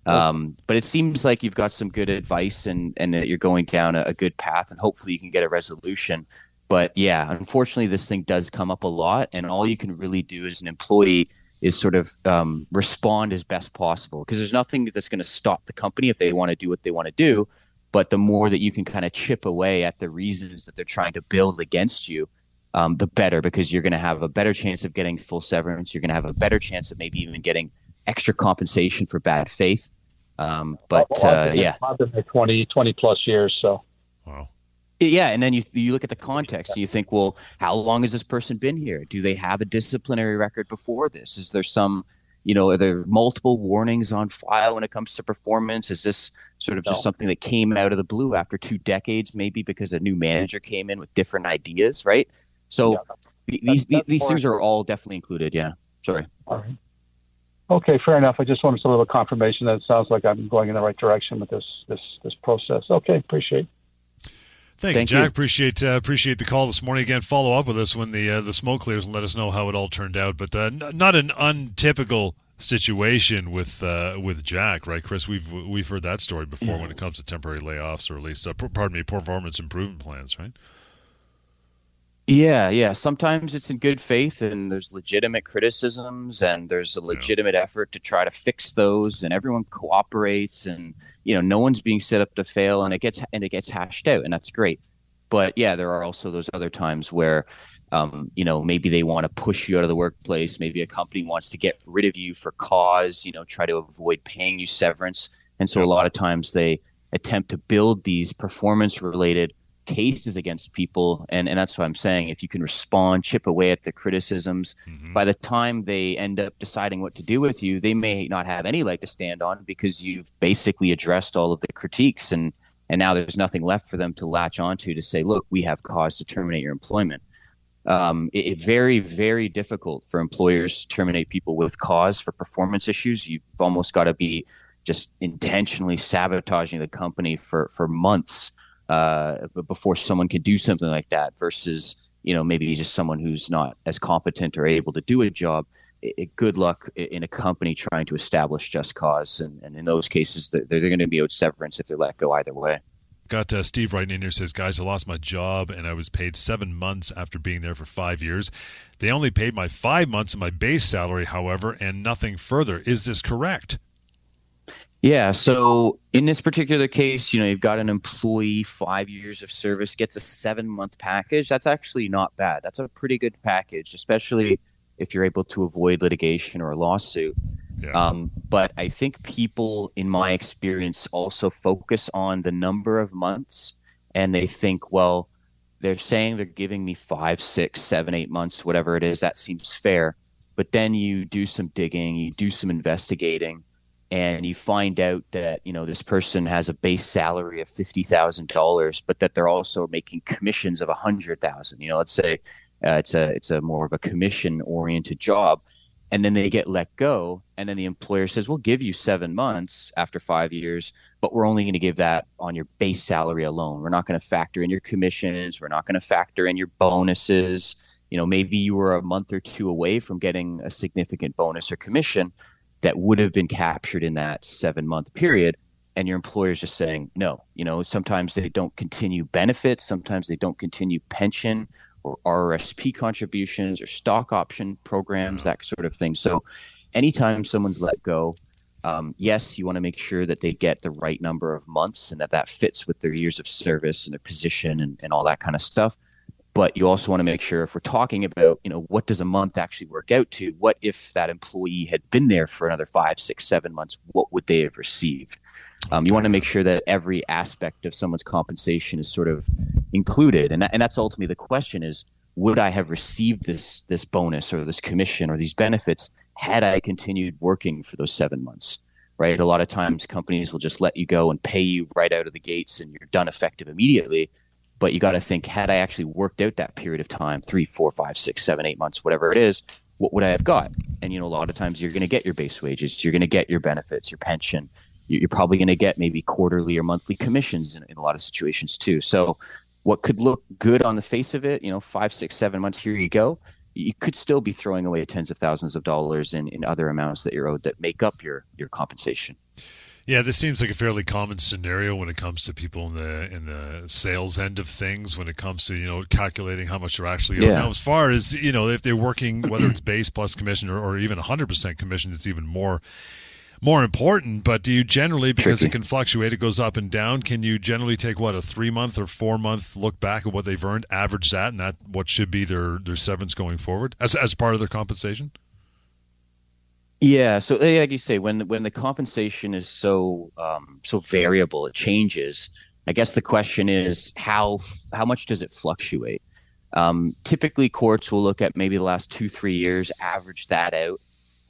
Um, 0.08 0.56
but 0.68 0.78
it 0.78 0.84
seems 0.84 1.26
like 1.26 1.44
you've 1.44 1.56
got 1.56 1.72
some 1.72 1.90
good 1.90 2.10
advice 2.10 2.66
and, 2.66 2.94
and 2.98 3.14
that 3.14 3.28
you're 3.28 3.38
going 3.38 3.66
down 3.66 3.96
a, 3.96 4.04
a, 4.04 4.14
good 4.14 4.38
path, 4.38 4.72
and 4.72 4.80
hopefully 4.80 5.14
you 5.14 5.20
can 5.20 5.32
get 5.32 5.44
a 5.44 5.50
resolution. 5.50 6.26
But 6.70 6.92
yeah, 6.96 7.32
unfortunately, 7.32 7.88
this 7.88 8.08
thing 8.08 8.24
does 8.24 8.50
come 8.50 8.72
up 8.72 8.84
a 8.84 8.88
lot, 8.88 9.30
and 9.34 9.46
all 9.46 9.68
you 9.68 9.78
can 9.78 9.96
really 9.96 10.22
do 10.22 10.46
as 10.46 10.62
an 10.62 10.68
employee 10.68 11.30
is 11.62 11.80
sort 11.80 11.96
of 11.96 12.16
um, 12.26 12.68
respond 12.72 13.34
as 13.34 13.44
best 13.44 13.74
possible 13.74 14.24
because 14.24 14.38
there's 14.38 14.54
nothing 14.54 14.86
that's 14.86 15.10
going 15.10 15.20
to 15.20 15.26
stop 15.26 15.66
the 15.66 15.74
company 15.74 16.10
if 16.10 16.18
they 16.18 16.32
want 16.32 16.50
to 16.50 16.56
do 16.56 16.70
what 16.70 16.84
they 16.84 16.92
want 16.92 17.08
to 17.08 17.12
do. 17.14 17.48
But 17.92 18.10
the 18.10 18.18
more 18.18 18.50
that 18.50 18.62
you 18.62 18.72
can 18.72 18.86
kind 18.86 19.06
of 19.06 19.14
chip 19.14 19.46
away 19.46 19.84
at 19.84 20.00
the 20.00 20.10
reasons 20.10 20.66
that 20.66 20.76
they're 20.76 20.86
trying 20.86 21.14
to 21.14 21.22
build 21.22 21.60
against 21.60 22.08
you, 22.08 22.30
um, 22.74 22.98
the 22.98 23.08
better 23.08 23.42
because 23.42 23.74
you're 23.74 23.82
going 23.82 23.92
to 23.92 23.98
have 23.98 24.22
a 24.22 24.30
better 24.30 24.54
chance 24.54 24.84
of 24.84 24.94
getting 24.94 25.18
full 25.18 25.42
severance. 25.42 25.94
You're 25.94 26.02
going 26.02 26.10
to 26.10 26.16
have 26.16 26.26
a 26.26 26.34
better 26.34 26.60
chance 26.60 26.92
of 26.92 27.00
maybe 27.00 27.20
even 27.22 27.42
getting 27.42 27.72
extra 28.06 28.34
compensation 28.34 29.06
for 29.06 29.20
bad 29.20 29.50
faith. 29.50 29.90
Um, 30.40 30.78
but 30.90 31.08
well, 31.10 31.50
uh, 31.50 31.54
yeah, 31.54 31.76
I've 31.82 31.98
been 31.98 32.12
there 32.12 32.24
20, 32.24 32.66
20 32.68 32.94
plus 32.94 33.24
years. 33.26 33.58
So 33.62 33.84
wow. 34.26 34.50
Yeah, 35.00 35.28
and 35.28 35.44
then 35.44 35.54
you 35.54 35.64
you 35.74 35.92
look 35.92 36.04
at 36.04 36.10
the 36.10 36.16
context. 36.16 36.72
And 36.72 36.78
you 36.78 36.88
think, 36.88 37.12
well, 37.12 37.38
how 37.60 37.76
long 37.76 38.02
has 38.02 38.12
this 38.12 38.24
person 38.24 38.58
been 38.58 38.78
here? 38.78 39.06
Do 39.06 39.22
they 39.22 39.36
have 39.36 39.62
a 39.62 39.66
disciplinary 39.66 40.38
record 40.38 40.68
before 40.68 41.08
this? 41.10 41.38
Is 41.38 41.52
there 41.52 41.64
some, 41.64 42.04
you 42.44 42.56
know, 42.56 42.70
are 42.72 42.78
there 42.78 43.04
multiple 43.06 43.60
warnings 43.60 44.12
on 44.12 44.30
file 44.30 44.74
when 44.74 44.84
it 44.84 44.90
comes 44.90 45.14
to 45.14 45.24
performance? 45.24 45.92
Is 45.92 46.02
this 46.02 46.32
sort 46.58 46.80
of 46.80 46.86
no. 46.86 46.92
just 46.92 47.04
something 47.04 47.28
that 47.28 47.42
came 47.42 47.78
out 47.78 47.92
of 47.92 47.98
the 47.98 48.04
blue 48.04 48.34
after 48.34 48.58
two 48.58 48.80
decades, 48.80 49.36
maybe 49.36 49.62
because 49.62 49.94
a 49.94 50.00
new 50.00 50.16
manager 50.16 50.60
came 50.60 50.90
in 50.90 51.00
with 51.00 51.14
different 51.14 51.46
ideas, 51.46 52.04
right? 52.04 52.28
So 52.70 52.94
yeah, 52.94 52.98
these 53.48 53.62
that's, 53.62 53.86
these, 53.86 54.04
these 54.08 54.28
things 54.28 54.46
are 54.46 54.60
all 54.60 54.84
definitely 54.84 55.18
included. 55.18 55.54
Yeah. 55.54 55.74
Sorry. 56.04 56.26
All 56.48 56.58
right. 56.58 56.76
Okay, 57.70 58.00
fair 58.04 58.18
enough. 58.18 58.38
I 58.40 58.46
just 58.46 58.64
wanted 58.64 58.84
a 58.86 58.88
little 58.88 59.06
confirmation 59.06 59.68
that 59.68 59.76
it 59.76 59.84
sounds 59.88 60.10
like 60.10 60.24
I'm 60.24 60.48
going 60.48 60.70
in 60.70 60.76
the 60.76 60.82
right 60.82 60.96
direction 60.96 61.40
with 61.40 61.50
this 61.50 61.66
this 61.88 62.00
this 62.24 62.34
process. 62.42 62.84
Okay, 62.90 63.18
appreciate. 63.18 63.68
Thank, 64.80 64.96
Thank 64.96 65.12
you, 65.12 65.18
Jack. 65.18 65.24
You. 65.24 65.28
Appreciate 65.30 65.84
uh, 65.84 65.98
appreciate 65.98 66.38
the 66.38 66.46
call 66.46 66.68
this 66.68 66.82
morning. 66.82 67.04
Again, 67.04 67.22
follow 67.22 67.58
up 67.58 67.68
with 67.68 67.78
us 67.78 67.96
when 67.96 68.12
the 68.12 68.30
uh, 68.30 68.42
the 68.42 68.54
smoke 68.54 68.82
clears 68.82 69.06
and 69.06 69.14
let 69.14 69.24
us 69.24 69.36
know 69.36 69.52
how 69.52 69.68
it 69.70 69.76
all 69.76 69.90
turned 69.90 70.16
out. 70.16 70.38
But 70.38 70.56
uh, 70.56 70.70
n- 70.72 70.82
not 70.94 71.16
an 71.16 71.32
untypical 71.38 72.36
situation 72.58 73.52
with 73.52 73.84
uh, 73.84 74.18
with 74.22 74.44
Jack, 74.44 74.88
right, 74.88 75.04
Chris? 75.04 75.28
We've 75.28 75.52
we've 75.52 75.88
heard 75.88 76.04
that 76.04 76.22
story 76.22 76.46
before 76.46 76.76
yeah. 76.76 76.82
when 76.82 76.92
it 76.92 76.98
comes 76.98 77.18
to 77.18 77.24
temporary 77.24 77.60
layoffs 77.60 78.10
or 78.10 78.18
at 78.18 78.24
least, 78.24 78.48
uh, 78.48 78.54
pardon 78.54 78.98
me, 78.98 79.04
performance 79.04 79.60
improvement 79.60 80.00
plans, 80.00 80.40
right? 80.40 80.54
Yeah, 82.30 82.70
yeah. 82.70 82.92
Sometimes 82.92 83.56
it's 83.56 83.70
in 83.70 83.78
good 83.78 84.02
faith 84.02 84.42
and 84.42 84.70
there's 84.70 84.92
legitimate 84.92 85.46
criticisms 85.46 86.42
and 86.42 86.68
there's 86.68 86.98
a 86.98 87.06
legitimate 87.06 87.54
yeah. 87.54 87.62
effort 87.62 87.94
to 87.94 88.00
try 88.00 88.26
to 88.26 88.32
fix 88.32 88.74
those 88.74 89.24
and 89.24 89.32
everyone 89.32 89.64
cooperates 89.70 90.66
and 90.66 90.94
you 91.24 91.34
know 91.34 91.40
no 91.40 91.58
one's 91.60 91.82
being 91.82 92.02
set 92.02 92.20
up 92.20 92.36
to 92.36 92.44
fail 92.44 92.84
and 92.84 92.94
it 92.94 93.00
gets 93.00 93.22
and 93.32 93.46
it 93.46 93.50
gets 93.50 93.70
hashed 93.70 94.10
out 94.10 94.26
and 94.26 94.34
that's 94.34 94.52
great. 94.52 94.82
But 95.30 95.54
yeah, 95.56 95.78
there 95.78 95.90
are 95.92 96.04
also 96.04 96.30
those 96.30 96.50
other 96.54 96.70
times 96.70 97.14
where 97.14 97.46
um, 97.94 98.30
you 98.36 98.44
know 98.44 98.62
maybe 98.62 98.90
they 98.90 99.04
want 99.04 99.24
to 99.24 99.30
push 99.30 99.70
you 99.70 99.78
out 99.78 99.86
of 99.86 99.90
the 99.90 99.96
workplace, 99.96 100.60
maybe 100.60 100.82
a 100.82 100.88
company 100.88 101.24
wants 101.24 101.50
to 101.52 101.58
get 101.58 101.82
rid 101.86 102.04
of 102.04 102.18
you 102.18 102.34
for 102.34 102.52
cause, 102.52 103.24
you 103.24 103.32
know, 103.32 103.46
try 103.46 103.66
to 103.66 103.78
avoid 103.78 104.22
paying 104.26 104.60
you 104.60 104.68
severance. 104.68 105.30
And 105.60 105.70
so 105.70 105.82
a 105.82 105.86
lot 105.86 106.06
of 106.06 106.12
times 106.12 106.52
they 106.52 106.82
attempt 107.14 107.48
to 107.52 107.58
build 107.58 108.04
these 108.04 108.34
performance 108.34 109.02
related 109.02 109.54
cases 109.88 110.38
against 110.38 110.74
people 110.74 111.26
and, 111.30 111.50
and 111.50 111.58
that's 111.58 111.78
what 111.78 111.86
i'm 111.86 111.96
saying. 111.96 112.30
If 112.30 112.44
you 112.44 112.50
can 112.50 112.62
respond 112.62 113.24
chip 113.24 113.48
away 113.48 113.72
at 113.72 113.84
the 113.84 113.92
criticisms 113.92 114.76
mm-hmm. 114.88 115.14
by 115.14 115.26
the 115.26 115.34
time 115.34 115.86
they 115.86 116.18
end 116.18 116.40
up 116.40 116.54
deciding 116.60 117.02
what 117.02 117.16
to 117.16 117.24
do 117.24 117.42
with 117.42 117.64
you 117.64 117.80
they 117.80 117.94
may 117.94 118.28
not 118.28 118.46
have 118.46 118.66
any 118.66 118.84
leg 118.84 119.02
to 119.02 119.08
stand 119.08 119.42
on 119.42 119.64
because 119.64 120.04
you've 120.04 120.32
basically 120.40 120.92
addressed 120.92 121.36
all 121.36 121.52
of 121.52 121.62
the 121.62 121.74
critiques 121.74 122.32
and 122.32 122.54
and 122.90 123.00
now 123.00 123.14
there's 123.14 123.38
nothing 123.38 123.64
left 123.64 123.90
for 123.90 123.98
them 123.98 124.14
to 124.14 124.26
latch 124.26 124.60
onto 124.60 124.94
to 124.94 125.02
say 125.02 125.24
look 125.24 125.46
we 125.50 125.62
have 125.62 125.84
cause 125.84 126.18
to 126.18 126.26
terminate 126.26 126.62
your 126.62 126.72
employment. 126.72 127.24
Um, 127.86 128.30
it, 128.34 128.46
it 128.46 128.62
very 128.62 129.00
very 129.00 129.48
difficult 129.48 130.04
for 130.10 130.20
employers 130.20 130.82
to 130.82 130.88
terminate 130.90 131.30
people 131.30 131.56
with 131.56 131.80
cause 131.80 132.20
for 132.20 132.34
performance 132.34 132.88
issues. 132.88 133.28
You've 133.28 133.42
almost 133.60 133.94
got 133.94 134.06
to 134.06 134.14
be 134.14 134.46
just 134.84 135.12
intentionally 135.22 135.98
sabotaging 135.98 136.80
the 136.80 136.88
company 136.88 137.38
for 137.38 137.70
for 137.74 137.88
months 137.88 138.52
uh, 138.90 139.48
before 139.68 139.96
someone 139.96 140.28
can 140.28 140.42
do 140.42 140.58
something 140.58 140.88
like 140.88 141.10
that 141.10 141.38
versus 141.38 142.12
you 142.24 142.34
know 142.34 142.44
maybe 142.44 142.74
just 142.76 142.94
someone 142.94 143.20
who's 143.20 143.50
not 143.50 143.78
as 143.86 144.00
competent 144.00 144.58
or 144.58 144.66
able 144.66 144.94
to 144.94 145.02
do 145.02 145.22
a 145.22 145.30
job 145.30 145.66
it, 146.02 146.36
good 146.36 146.58
luck 146.58 146.90
in 146.96 147.24
a 147.24 147.28
company 147.28 147.74
trying 147.74 148.06
to 148.06 148.16
establish 148.16 148.70
just 148.70 148.96
cause 148.96 149.40
and, 149.40 149.62
and 149.64 149.76
in 149.76 149.86
those 149.86 150.08
cases 150.08 150.50
they're, 150.50 150.64
they're 150.66 150.80
going 150.80 151.00
to 151.00 151.08
be 151.08 151.22
owed 151.22 151.32
severance 151.32 151.80
if 151.80 151.88
they're 151.88 151.98
let 151.98 152.18
go 152.18 152.32
either 152.34 152.54
way 152.54 152.80
Got 153.28 153.52
uh, 153.52 153.62
Steve 153.62 153.92
writing 153.92 154.16
in 154.16 154.22
here 154.22 154.32
says, 154.32 154.54
guys, 154.54 154.80
I 154.80 154.86
lost 154.86 155.06
my 155.06 155.18
job 155.18 155.70
and 155.70 155.86
I 155.86 155.92
was 155.92 156.08
paid 156.08 156.38
seven 156.38 156.74
months 156.74 157.12
after 157.18 157.38
being 157.38 157.60
there 157.60 157.76
for 157.76 157.84
five 157.84 158.24
years. 158.24 158.50
They 159.00 159.12
only 159.12 159.32
paid 159.32 159.54
my 159.54 159.68
five 159.68 160.08
months 160.08 160.34
of 160.34 160.40
my 160.40 160.50
base 160.50 160.86
salary, 160.86 161.26
however, 161.26 161.76
and 161.82 162.02
nothing 162.02 162.38
further. 162.38 162.80
Is 162.86 163.04
this 163.04 163.22
correct? 163.22 163.80
Yeah. 165.02 165.32
So 165.32 166.00
in 166.14 166.26
this 166.26 166.42
particular 166.42 166.88
case, 166.88 167.34
you 167.34 167.40
know, 167.40 167.46
you've 167.46 167.60
got 167.60 167.80
an 167.80 167.90
employee, 167.90 168.64
five 168.64 169.10
years 169.10 169.44
of 169.44 169.52
service, 169.52 169.96
gets 169.96 170.16
a 170.16 170.20
seven 170.20 170.68
month 170.68 170.98
package. 170.98 171.50
That's 171.50 171.68
actually 171.68 172.10
not 172.10 172.36
bad. 172.36 172.62
That's 172.64 172.80
a 172.80 172.88
pretty 172.88 173.18
good 173.18 173.38
package, 173.44 173.94
especially 173.94 174.60
if 174.98 175.14
you're 175.14 175.24
able 175.26 175.44
to 175.46 175.64
avoid 175.64 176.02
litigation 176.02 176.62
or 176.62 176.72
a 176.72 176.76
lawsuit. 176.76 177.36
Yeah. 177.80 177.92
Um, 177.92 178.32
but 178.50 178.72
I 178.78 178.90
think 178.90 179.22
people, 179.22 179.92
in 179.96 180.10
my 180.10 180.32
experience, 180.32 181.08
also 181.12 181.52
focus 181.52 182.10
on 182.14 182.42
the 182.42 182.52
number 182.52 183.00
of 183.00 183.14
months 183.14 183.76
and 184.16 184.34
they 184.34 184.48
think, 184.48 184.92
well, 184.92 185.30
they're 185.80 185.98
saying 185.98 186.38
they're 186.38 186.46
giving 186.46 186.84
me 186.84 186.96
five, 186.96 187.40
six, 187.40 187.82
seven, 187.82 188.16
eight 188.16 188.32
months, 188.32 188.66
whatever 188.66 188.98
it 188.98 189.04
is. 189.04 189.20
That 189.20 189.38
seems 189.38 189.74
fair. 189.74 190.16
But 190.56 190.72
then 190.72 190.96
you 190.96 191.24
do 191.24 191.46
some 191.46 191.68
digging, 191.68 192.16
you 192.16 192.32
do 192.32 192.50
some 192.50 192.72
investigating, 192.72 193.64
and 194.12 194.46
you 194.46 194.56
find 194.56 195.00
out 195.00 195.24
that 195.32 195.62
you 195.66 195.74
know 195.74 195.86
this 195.86 196.02
person 196.02 196.46
has 196.46 196.70
a 196.70 196.74
base 196.74 197.06
salary 197.06 197.62
of 197.62 197.68
fifty 197.68 198.04
thousand 198.04 198.48
dollars, 198.48 199.02
but 199.02 199.20
that 199.20 199.36
they're 199.36 199.48
also 199.48 199.88
making 199.88 200.22
commissions 200.26 200.82
of 200.82 200.90
a 200.90 200.94
hundred 200.94 201.42
thousand. 201.42 201.82
You 201.82 201.90
know, 201.90 201.98
let's 201.98 202.12
say 202.12 202.40
uh, 202.86 202.94
it's 202.94 203.14
a 203.14 203.30
it's 203.36 203.52
a 203.52 203.62
more 203.62 203.86
of 203.86 203.94
a 203.94 204.00
commission 204.00 204.62
oriented 204.62 205.20
job, 205.20 205.62
and 206.12 206.24
then 206.24 206.34
they 206.34 206.50
get 206.50 206.68
let 206.68 206.96
go 206.96 207.42
and 207.58 207.68
then 207.68 207.76
the 207.76 207.86
employer 207.86 208.28
says 208.28 208.48
we'll 208.48 208.58
give 208.58 208.82
you 208.82 208.94
seven 208.94 209.36
months 209.36 209.92
after 209.98 210.20
five 210.20 210.54
years 210.54 210.94
but 211.22 211.34
we're 211.34 211.48
only 211.48 211.64
going 211.64 211.74
to 211.74 211.80
give 211.80 211.98
that 211.98 212.28
on 212.40 212.56
your 212.56 212.66
base 212.78 213.04
salary 213.04 213.44
alone. 213.44 213.82
We're 213.82 213.90
not 213.90 214.06
going 214.06 214.20
to 214.20 214.26
factor 214.26 214.62
in 214.62 214.70
your 214.70 214.80
commissions. 214.80 215.60
We're 215.60 215.68
not 215.68 215.86
going 215.86 216.00
to 216.00 216.06
factor 216.06 216.46
in 216.48 216.56
your 216.56 216.68
bonuses. 216.80 217.76
You 218.10 218.18
know 218.18 218.26
maybe 218.26 218.58
you 218.58 218.76
were 218.76 218.96
a 218.96 219.02
month 219.02 219.34
or 219.34 219.40
two 219.40 219.70
away 219.70 220.00
from 220.00 220.20
getting 220.20 220.62
a 220.64 220.70
significant 220.70 221.36
bonus 221.36 221.72
or 221.72 221.76
commission 221.76 222.32
that 222.82 222.98
would 222.98 223.20
have 223.20 223.34
been 223.34 223.48
captured 223.48 224.04
in 224.04 224.14
that 224.16 224.44
seven 224.44 224.88
month 224.88 225.14
period 225.14 225.58
and 225.96 226.08
your 226.08 226.16
employer 226.16 226.52
is 226.52 226.60
just 226.60 226.76
saying 226.76 227.10
no 227.16 227.44
you 227.56 227.66
know 227.66 227.82
sometimes 227.82 228.36
they 228.36 228.50
don't 228.50 228.76
continue 228.76 229.24
benefits 229.26 229.84
sometimes 229.84 230.28
they 230.28 230.36
don't 230.36 230.58
continue 230.58 231.00
pension 231.10 231.68
or 232.08 232.18
RRSP 232.26 232.96
contributions 232.96 233.82
or 233.82 233.86
stock 233.86 234.32
option 234.32 234.78
programs, 234.84 235.44
that 235.44 235.64
sort 235.64 235.86
of 235.86 235.96
thing. 235.96 236.16
So, 236.16 236.44
anytime 236.94 237.44
someone's 237.44 237.82
let 237.82 238.02
go, 238.04 238.36
um, 238.84 239.14
yes, 239.18 239.58
you 239.58 239.66
want 239.66 239.76
to 239.76 239.82
make 239.82 239.98
sure 239.98 240.26
that 240.26 240.40
they 240.40 240.54
get 240.54 240.82
the 240.82 240.92
right 240.92 241.22
number 241.22 241.54
of 241.54 241.68
months 241.68 242.12
and 242.12 242.22
that 242.22 242.30
that 242.32 242.48
fits 242.48 242.88
with 242.88 243.00
their 243.00 243.14
years 243.14 243.40
of 243.40 243.48
service 243.48 244.06
and 244.06 244.14
their 244.14 244.20
position 244.20 244.80
and, 244.80 245.00
and 245.04 245.12
all 245.12 245.24
that 245.26 245.40
kind 245.40 245.56
of 245.56 245.62
stuff. 245.62 245.98
But 246.58 246.76
you 246.76 246.88
also 246.88 247.12
want 247.12 247.20
to 247.20 247.24
make 247.24 247.40
sure 247.40 247.62
if 247.62 247.76
we're 247.76 247.82
talking 247.82 248.26
about, 248.26 248.60
you 248.64 248.72
know, 248.72 248.82
what 248.88 249.06
does 249.06 249.22
a 249.22 249.26
month 249.26 249.60
actually 249.60 249.86
work 249.86 250.10
out 250.10 250.32
to? 250.32 250.56
What 250.58 250.78
if 250.82 251.14
that 251.14 251.30
employee 251.30 251.86
had 251.86 252.02
been 252.10 252.30
there 252.30 252.48
for 252.48 252.66
another 252.66 252.88
five, 252.88 253.20
six, 253.20 253.48
seven 253.48 253.72
months? 253.76 254.00
What 254.08 254.34
would 254.34 254.48
they 254.48 254.62
have 254.62 254.76
received? 254.76 255.38
Um, 255.92 256.08
you 256.08 256.16
want 256.16 256.24
to 256.24 256.30
make 256.30 256.44
sure 256.44 256.64
that 256.64 256.82
every 256.88 257.22
aspect 257.30 257.86
of 257.86 257.94
someone's 257.94 258.24
compensation 258.24 258.98
is 258.98 259.08
sort 259.08 259.28
of 259.28 259.48
included, 259.94 260.52
and 260.52 260.64
that, 260.64 260.72
and 260.74 260.82
that's 260.82 260.98
ultimately 260.98 261.28
the 261.28 261.36
question: 261.36 261.84
is 261.84 262.06
would 262.36 262.58
I 262.58 262.70
have 262.70 262.90
received 262.90 263.46
this 263.46 263.82
this 263.82 264.04
bonus 264.04 264.52
or 264.52 264.66
this 264.66 264.82
commission 264.82 265.30
or 265.30 265.38
these 265.38 265.54
benefits 265.54 266.10
had 266.38 266.64
I 266.64 266.80
continued 266.80 267.36
working 267.40 267.84
for 267.84 267.98
those 267.98 268.12
seven 268.12 268.44
months? 268.44 268.80
Right. 269.20 269.40
A 269.40 269.46
lot 269.46 269.62
of 269.62 269.68
times 269.68 270.08
companies 270.08 270.52
will 270.52 270.60
just 270.60 270.82
let 270.82 270.98
you 270.98 271.06
go 271.06 271.30
and 271.30 271.42
pay 271.44 271.62
you 271.62 271.88
right 271.96 272.12
out 272.12 272.26
of 272.26 272.34
the 272.34 272.40
gates, 272.40 272.80
and 272.80 272.98
you're 273.00 273.10
done 273.12 273.28
effective 273.28 273.68
immediately. 273.68 274.32
But 274.80 274.94
you 274.94 275.00
got 275.00 275.12
to 275.12 275.20
think: 275.20 275.46
had 275.46 275.70
I 275.70 275.76
actually 275.76 276.06
worked 276.06 276.42
out 276.42 276.56
that 276.58 276.76
period 276.76 277.02
of 277.02 277.08
time, 277.08 277.42
three, 277.42 277.66
four, 277.66 277.92
five, 277.92 278.18
six, 278.18 278.44
seven, 278.44 278.66
eight 278.66 278.78
months, 278.78 279.04
whatever 279.04 279.32
it 279.32 279.38
is, 279.38 279.64
what 279.98 280.14
would 280.14 280.24
I 280.24 280.30
have 280.30 280.44
got? 280.44 280.72
And 281.02 281.12
you 281.12 281.20
know, 281.20 281.26
a 281.26 281.28
lot 281.28 281.50
of 281.50 281.56
times 281.56 281.82
you're 281.82 281.92
going 281.92 282.02
to 282.02 282.08
get 282.08 282.26
your 282.26 282.34
base 282.34 282.62
wages, 282.62 283.04
you're 283.04 283.12
going 283.12 283.22
to 283.22 283.28
get 283.28 283.50
your 283.50 283.60
benefits, 283.60 284.12
your 284.12 284.18
pension, 284.20 284.70
you're 285.08 285.30
probably 285.30 285.58
going 285.58 285.68
to 285.68 285.76
get 285.76 285.98
maybe 285.98 286.22
quarterly 286.22 286.78
or 286.78 286.84
monthly 286.84 287.16
commissions 287.16 287.76
in, 287.76 287.84
in, 287.90 287.98
a 287.98 288.02
lot 288.02 288.16
of 288.16 288.22
situations 288.22 288.78
too. 288.78 289.02
So, 289.02 289.38
what 289.84 290.02
could 290.02 290.20
look 290.20 290.44
good 290.60 290.82
on 290.82 290.98
the 290.98 291.02
face 291.02 291.34
of 291.34 291.46
it, 291.46 291.64
you 291.64 291.72
know, 291.72 291.80
five, 291.80 292.12
six, 292.12 292.36
seven 292.36 292.60
months, 292.60 292.78
here 292.78 292.94
you 292.94 293.08
go. 293.08 293.40
You 293.74 293.94
could 294.00 294.16
still 294.16 294.42
be 294.42 294.52
throwing 294.52 294.86
away 294.86 295.06
tens 295.06 295.32
of 295.32 295.38
thousands 295.38 295.76
of 295.76 295.84
dollars 295.84 296.34
in, 296.34 296.50
in 296.50 296.66
other 296.66 296.90
amounts 296.90 297.24
that 297.24 297.32
you're 297.32 297.48
owed 297.48 297.64
that 297.64 297.80
make 297.80 298.04
up 298.04 298.24
your 298.24 298.46
your 298.58 298.70
compensation. 298.70 299.36
Yeah, 300.08 300.22
this 300.22 300.38
seems 300.38 300.62
like 300.62 300.70
a 300.70 300.74
fairly 300.74 301.04
common 301.04 301.38
scenario 301.38 301.94
when 301.94 302.08
it 302.08 302.16
comes 302.16 302.42
to 302.44 302.54
people 302.54 302.88
in 302.88 302.94
the 302.94 303.30
in 303.30 303.46
the 303.46 303.84
sales 303.88 304.40
end 304.40 304.58
of 304.58 304.68
things. 304.70 305.18
When 305.18 305.28
it 305.28 305.36
comes 305.36 305.66
to 305.66 305.76
you 305.76 305.86
know 305.86 306.04
calculating 306.10 306.68
how 306.68 306.78
much 306.78 306.96
they're 306.96 307.06
actually 307.06 307.46
yeah. 307.46 307.60
now, 307.60 307.70
as 307.70 307.78
far 307.78 308.10
as 308.10 308.34
you 308.34 308.54
know, 308.54 308.70
if 308.70 308.82
they're 308.82 308.96
working 308.96 309.42
whether 309.42 309.70
it's 309.70 309.82
base 309.82 310.10
plus 310.10 310.34
commission 310.34 310.70
or, 310.70 310.80
or 310.80 310.98
even 310.98 311.18
100 311.18 311.48
percent 311.50 311.78
commission, 311.78 312.14
it's 312.14 312.26
even 312.26 312.48
more 312.48 312.82
more 313.62 313.84
important. 313.84 314.46
But 314.46 314.64
do 314.64 314.72
you 314.72 314.86
generally, 314.86 315.34
because 315.34 315.60
Tricky. 315.60 315.66
it 315.66 315.72
can 315.74 315.84
fluctuate, 315.84 316.32
it 316.32 316.38
goes 316.38 316.58
up 316.58 316.78
and 316.78 316.90
down, 316.90 317.22
can 317.22 317.44
you 317.44 317.60
generally 317.60 317.98
take 317.98 318.18
what 318.18 318.34
a 318.34 318.42
three 318.42 318.70
month 318.70 318.98
or 318.98 319.08
four 319.08 319.38
month 319.38 319.76
look 319.76 320.00
back 320.00 320.26
at 320.26 320.32
what 320.32 320.46
they've 320.46 320.64
earned, 320.64 320.86
average 320.90 321.32
that, 321.32 321.50
and 321.50 321.60
that 321.60 321.76
what 321.86 322.08
should 322.08 322.32
be 322.32 322.46
their 322.46 322.78
their 322.78 322.96
severance 322.96 323.34
going 323.34 323.58
forward 323.58 323.94
as 324.00 324.16
as 324.16 324.36
part 324.36 324.54
of 324.54 324.62
their 324.62 324.70
compensation? 324.70 325.32
Yeah, 327.00 327.40
so 327.40 327.56
like 327.58 327.92
you 327.92 328.00
say, 328.00 328.18
when 328.18 328.48
when 328.48 328.64
the 328.64 328.72
compensation 328.72 329.54
is 329.54 329.70
so 329.70 330.32
um, 330.38 330.80
so 330.84 331.00
variable, 331.00 331.68
it 331.68 331.76
changes. 331.76 332.50
I 332.88 332.94
guess 332.94 333.14
the 333.14 333.22
question 333.22 333.70
is 333.70 334.12
how 334.18 334.60
how 334.94 335.06
much 335.06 335.28
does 335.28 335.42
it 335.44 335.52
fluctuate? 335.52 336.24
Um, 336.74 337.16
typically, 337.24 337.70
courts 337.70 338.12
will 338.12 338.24
look 338.24 338.42
at 338.42 338.56
maybe 338.56 338.78
the 338.78 338.84
last 338.84 339.12
two 339.12 339.30
three 339.30 339.56
years, 339.58 339.92
average 340.02 340.48
that 340.48 340.74
out, 340.74 341.00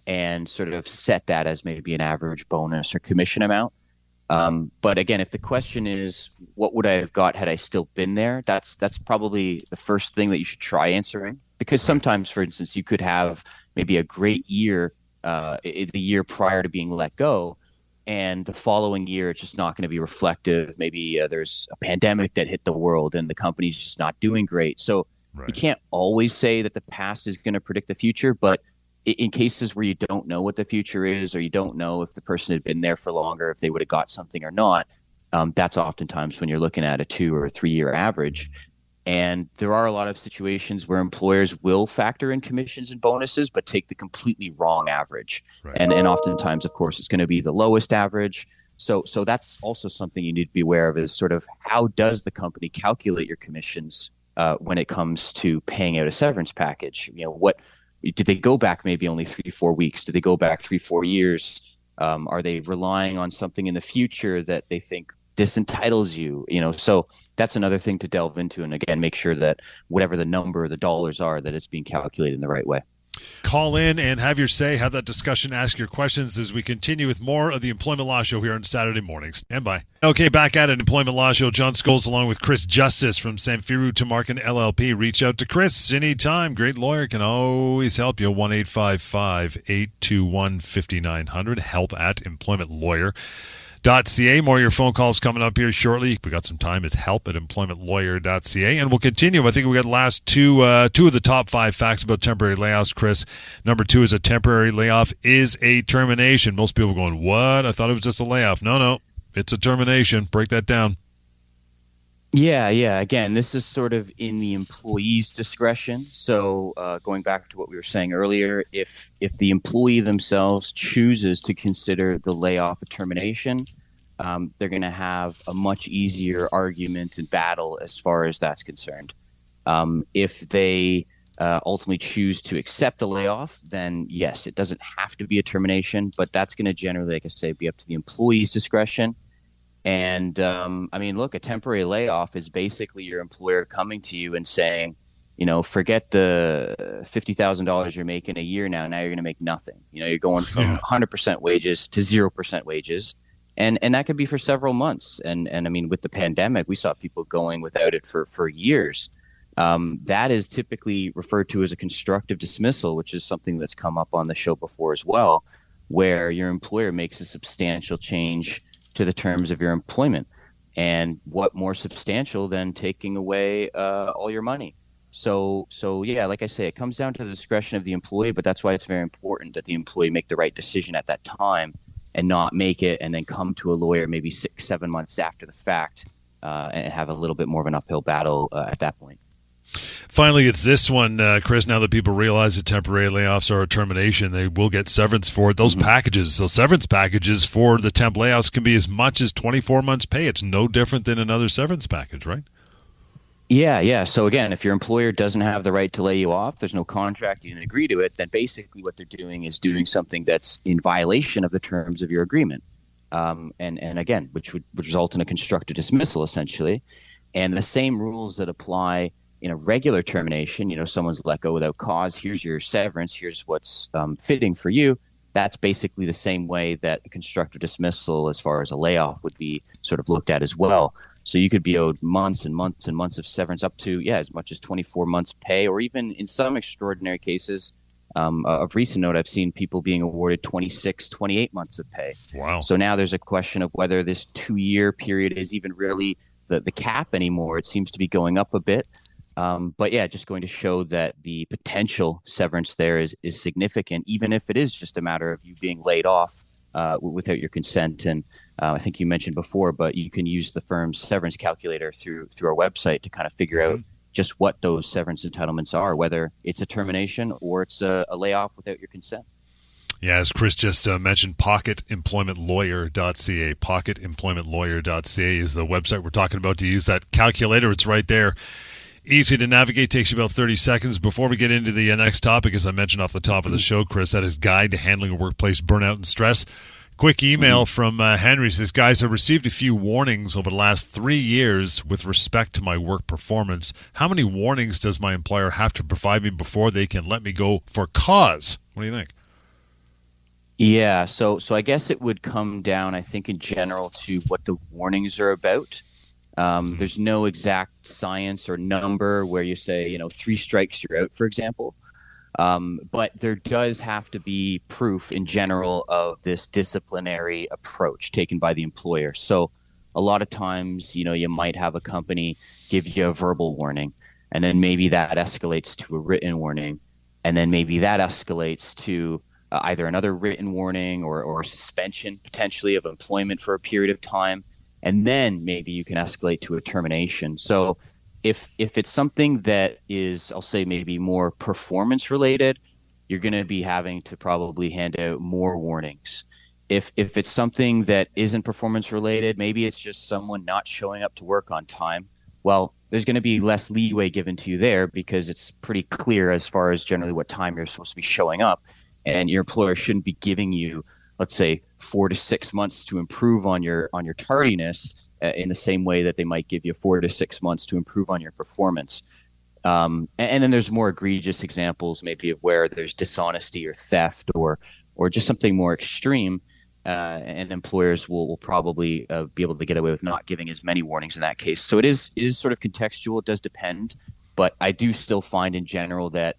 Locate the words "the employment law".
77.62-78.24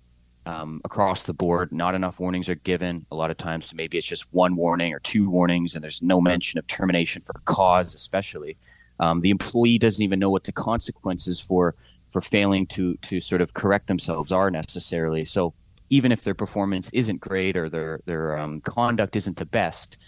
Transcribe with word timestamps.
um, 0.48 0.80
across 0.84 1.24
the 1.24 1.34
board. 1.34 1.70
Not 1.72 1.94
enough 1.94 2.18
warnings 2.18 2.48
are 2.48 2.54
given. 2.54 3.04
A 3.12 3.14
lot 3.14 3.30
of 3.30 3.36
times, 3.36 3.74
maybe 3.74 3.98
it's 3.98 4.06
just 4.06 4.32
one 4.32 4.56
warning 4.56 4.94
or 4.94 5.00
two 5.00 5.28
warnings, 5.28 5.74
and 5.74 5.84
there's 5.84 6.00
no 6.00 6.22
mention 6.22 6.58
of 6.58 6.66
termination 6.66 7.20
for 7.20 7.34
cause, 7.44 7.94
especially. 7.94 8.56
Um, 8.98 9.20
the 9.20 9.30
employee 9.30 9.78
doesn't 9.78 10.02
even 10.02 10.18
know 10.18 10.30
what 10.30 10.44
the 10.44 10.52
consequences 10.52 11.38
for 11.38 11.74
for 12.10 12.22
failing 12.22 12.66
to 12.68 12.96
to 12.96 13.20
sort 13.20 13.42
of 13.42 13.52
correct 13.52 13.88
themselves 13.88 14.32
are 14.32 14.50
necessarily. 14.50 15.26
So 15.26 15.52
even 15.90 16.12
if 16.12 16.24
their 16.24 16.34
performance 16.34 16.88
isn't 16.94 17.20
great 17.20 17.54
or 17.54 17.68
their 17.68 18.00
their 18.06 18.38
um, 18.38 18.62
conduct 18.62 19.16
isn't 19.16 19.36
the 19.36 19.44
best, 19.44 19.98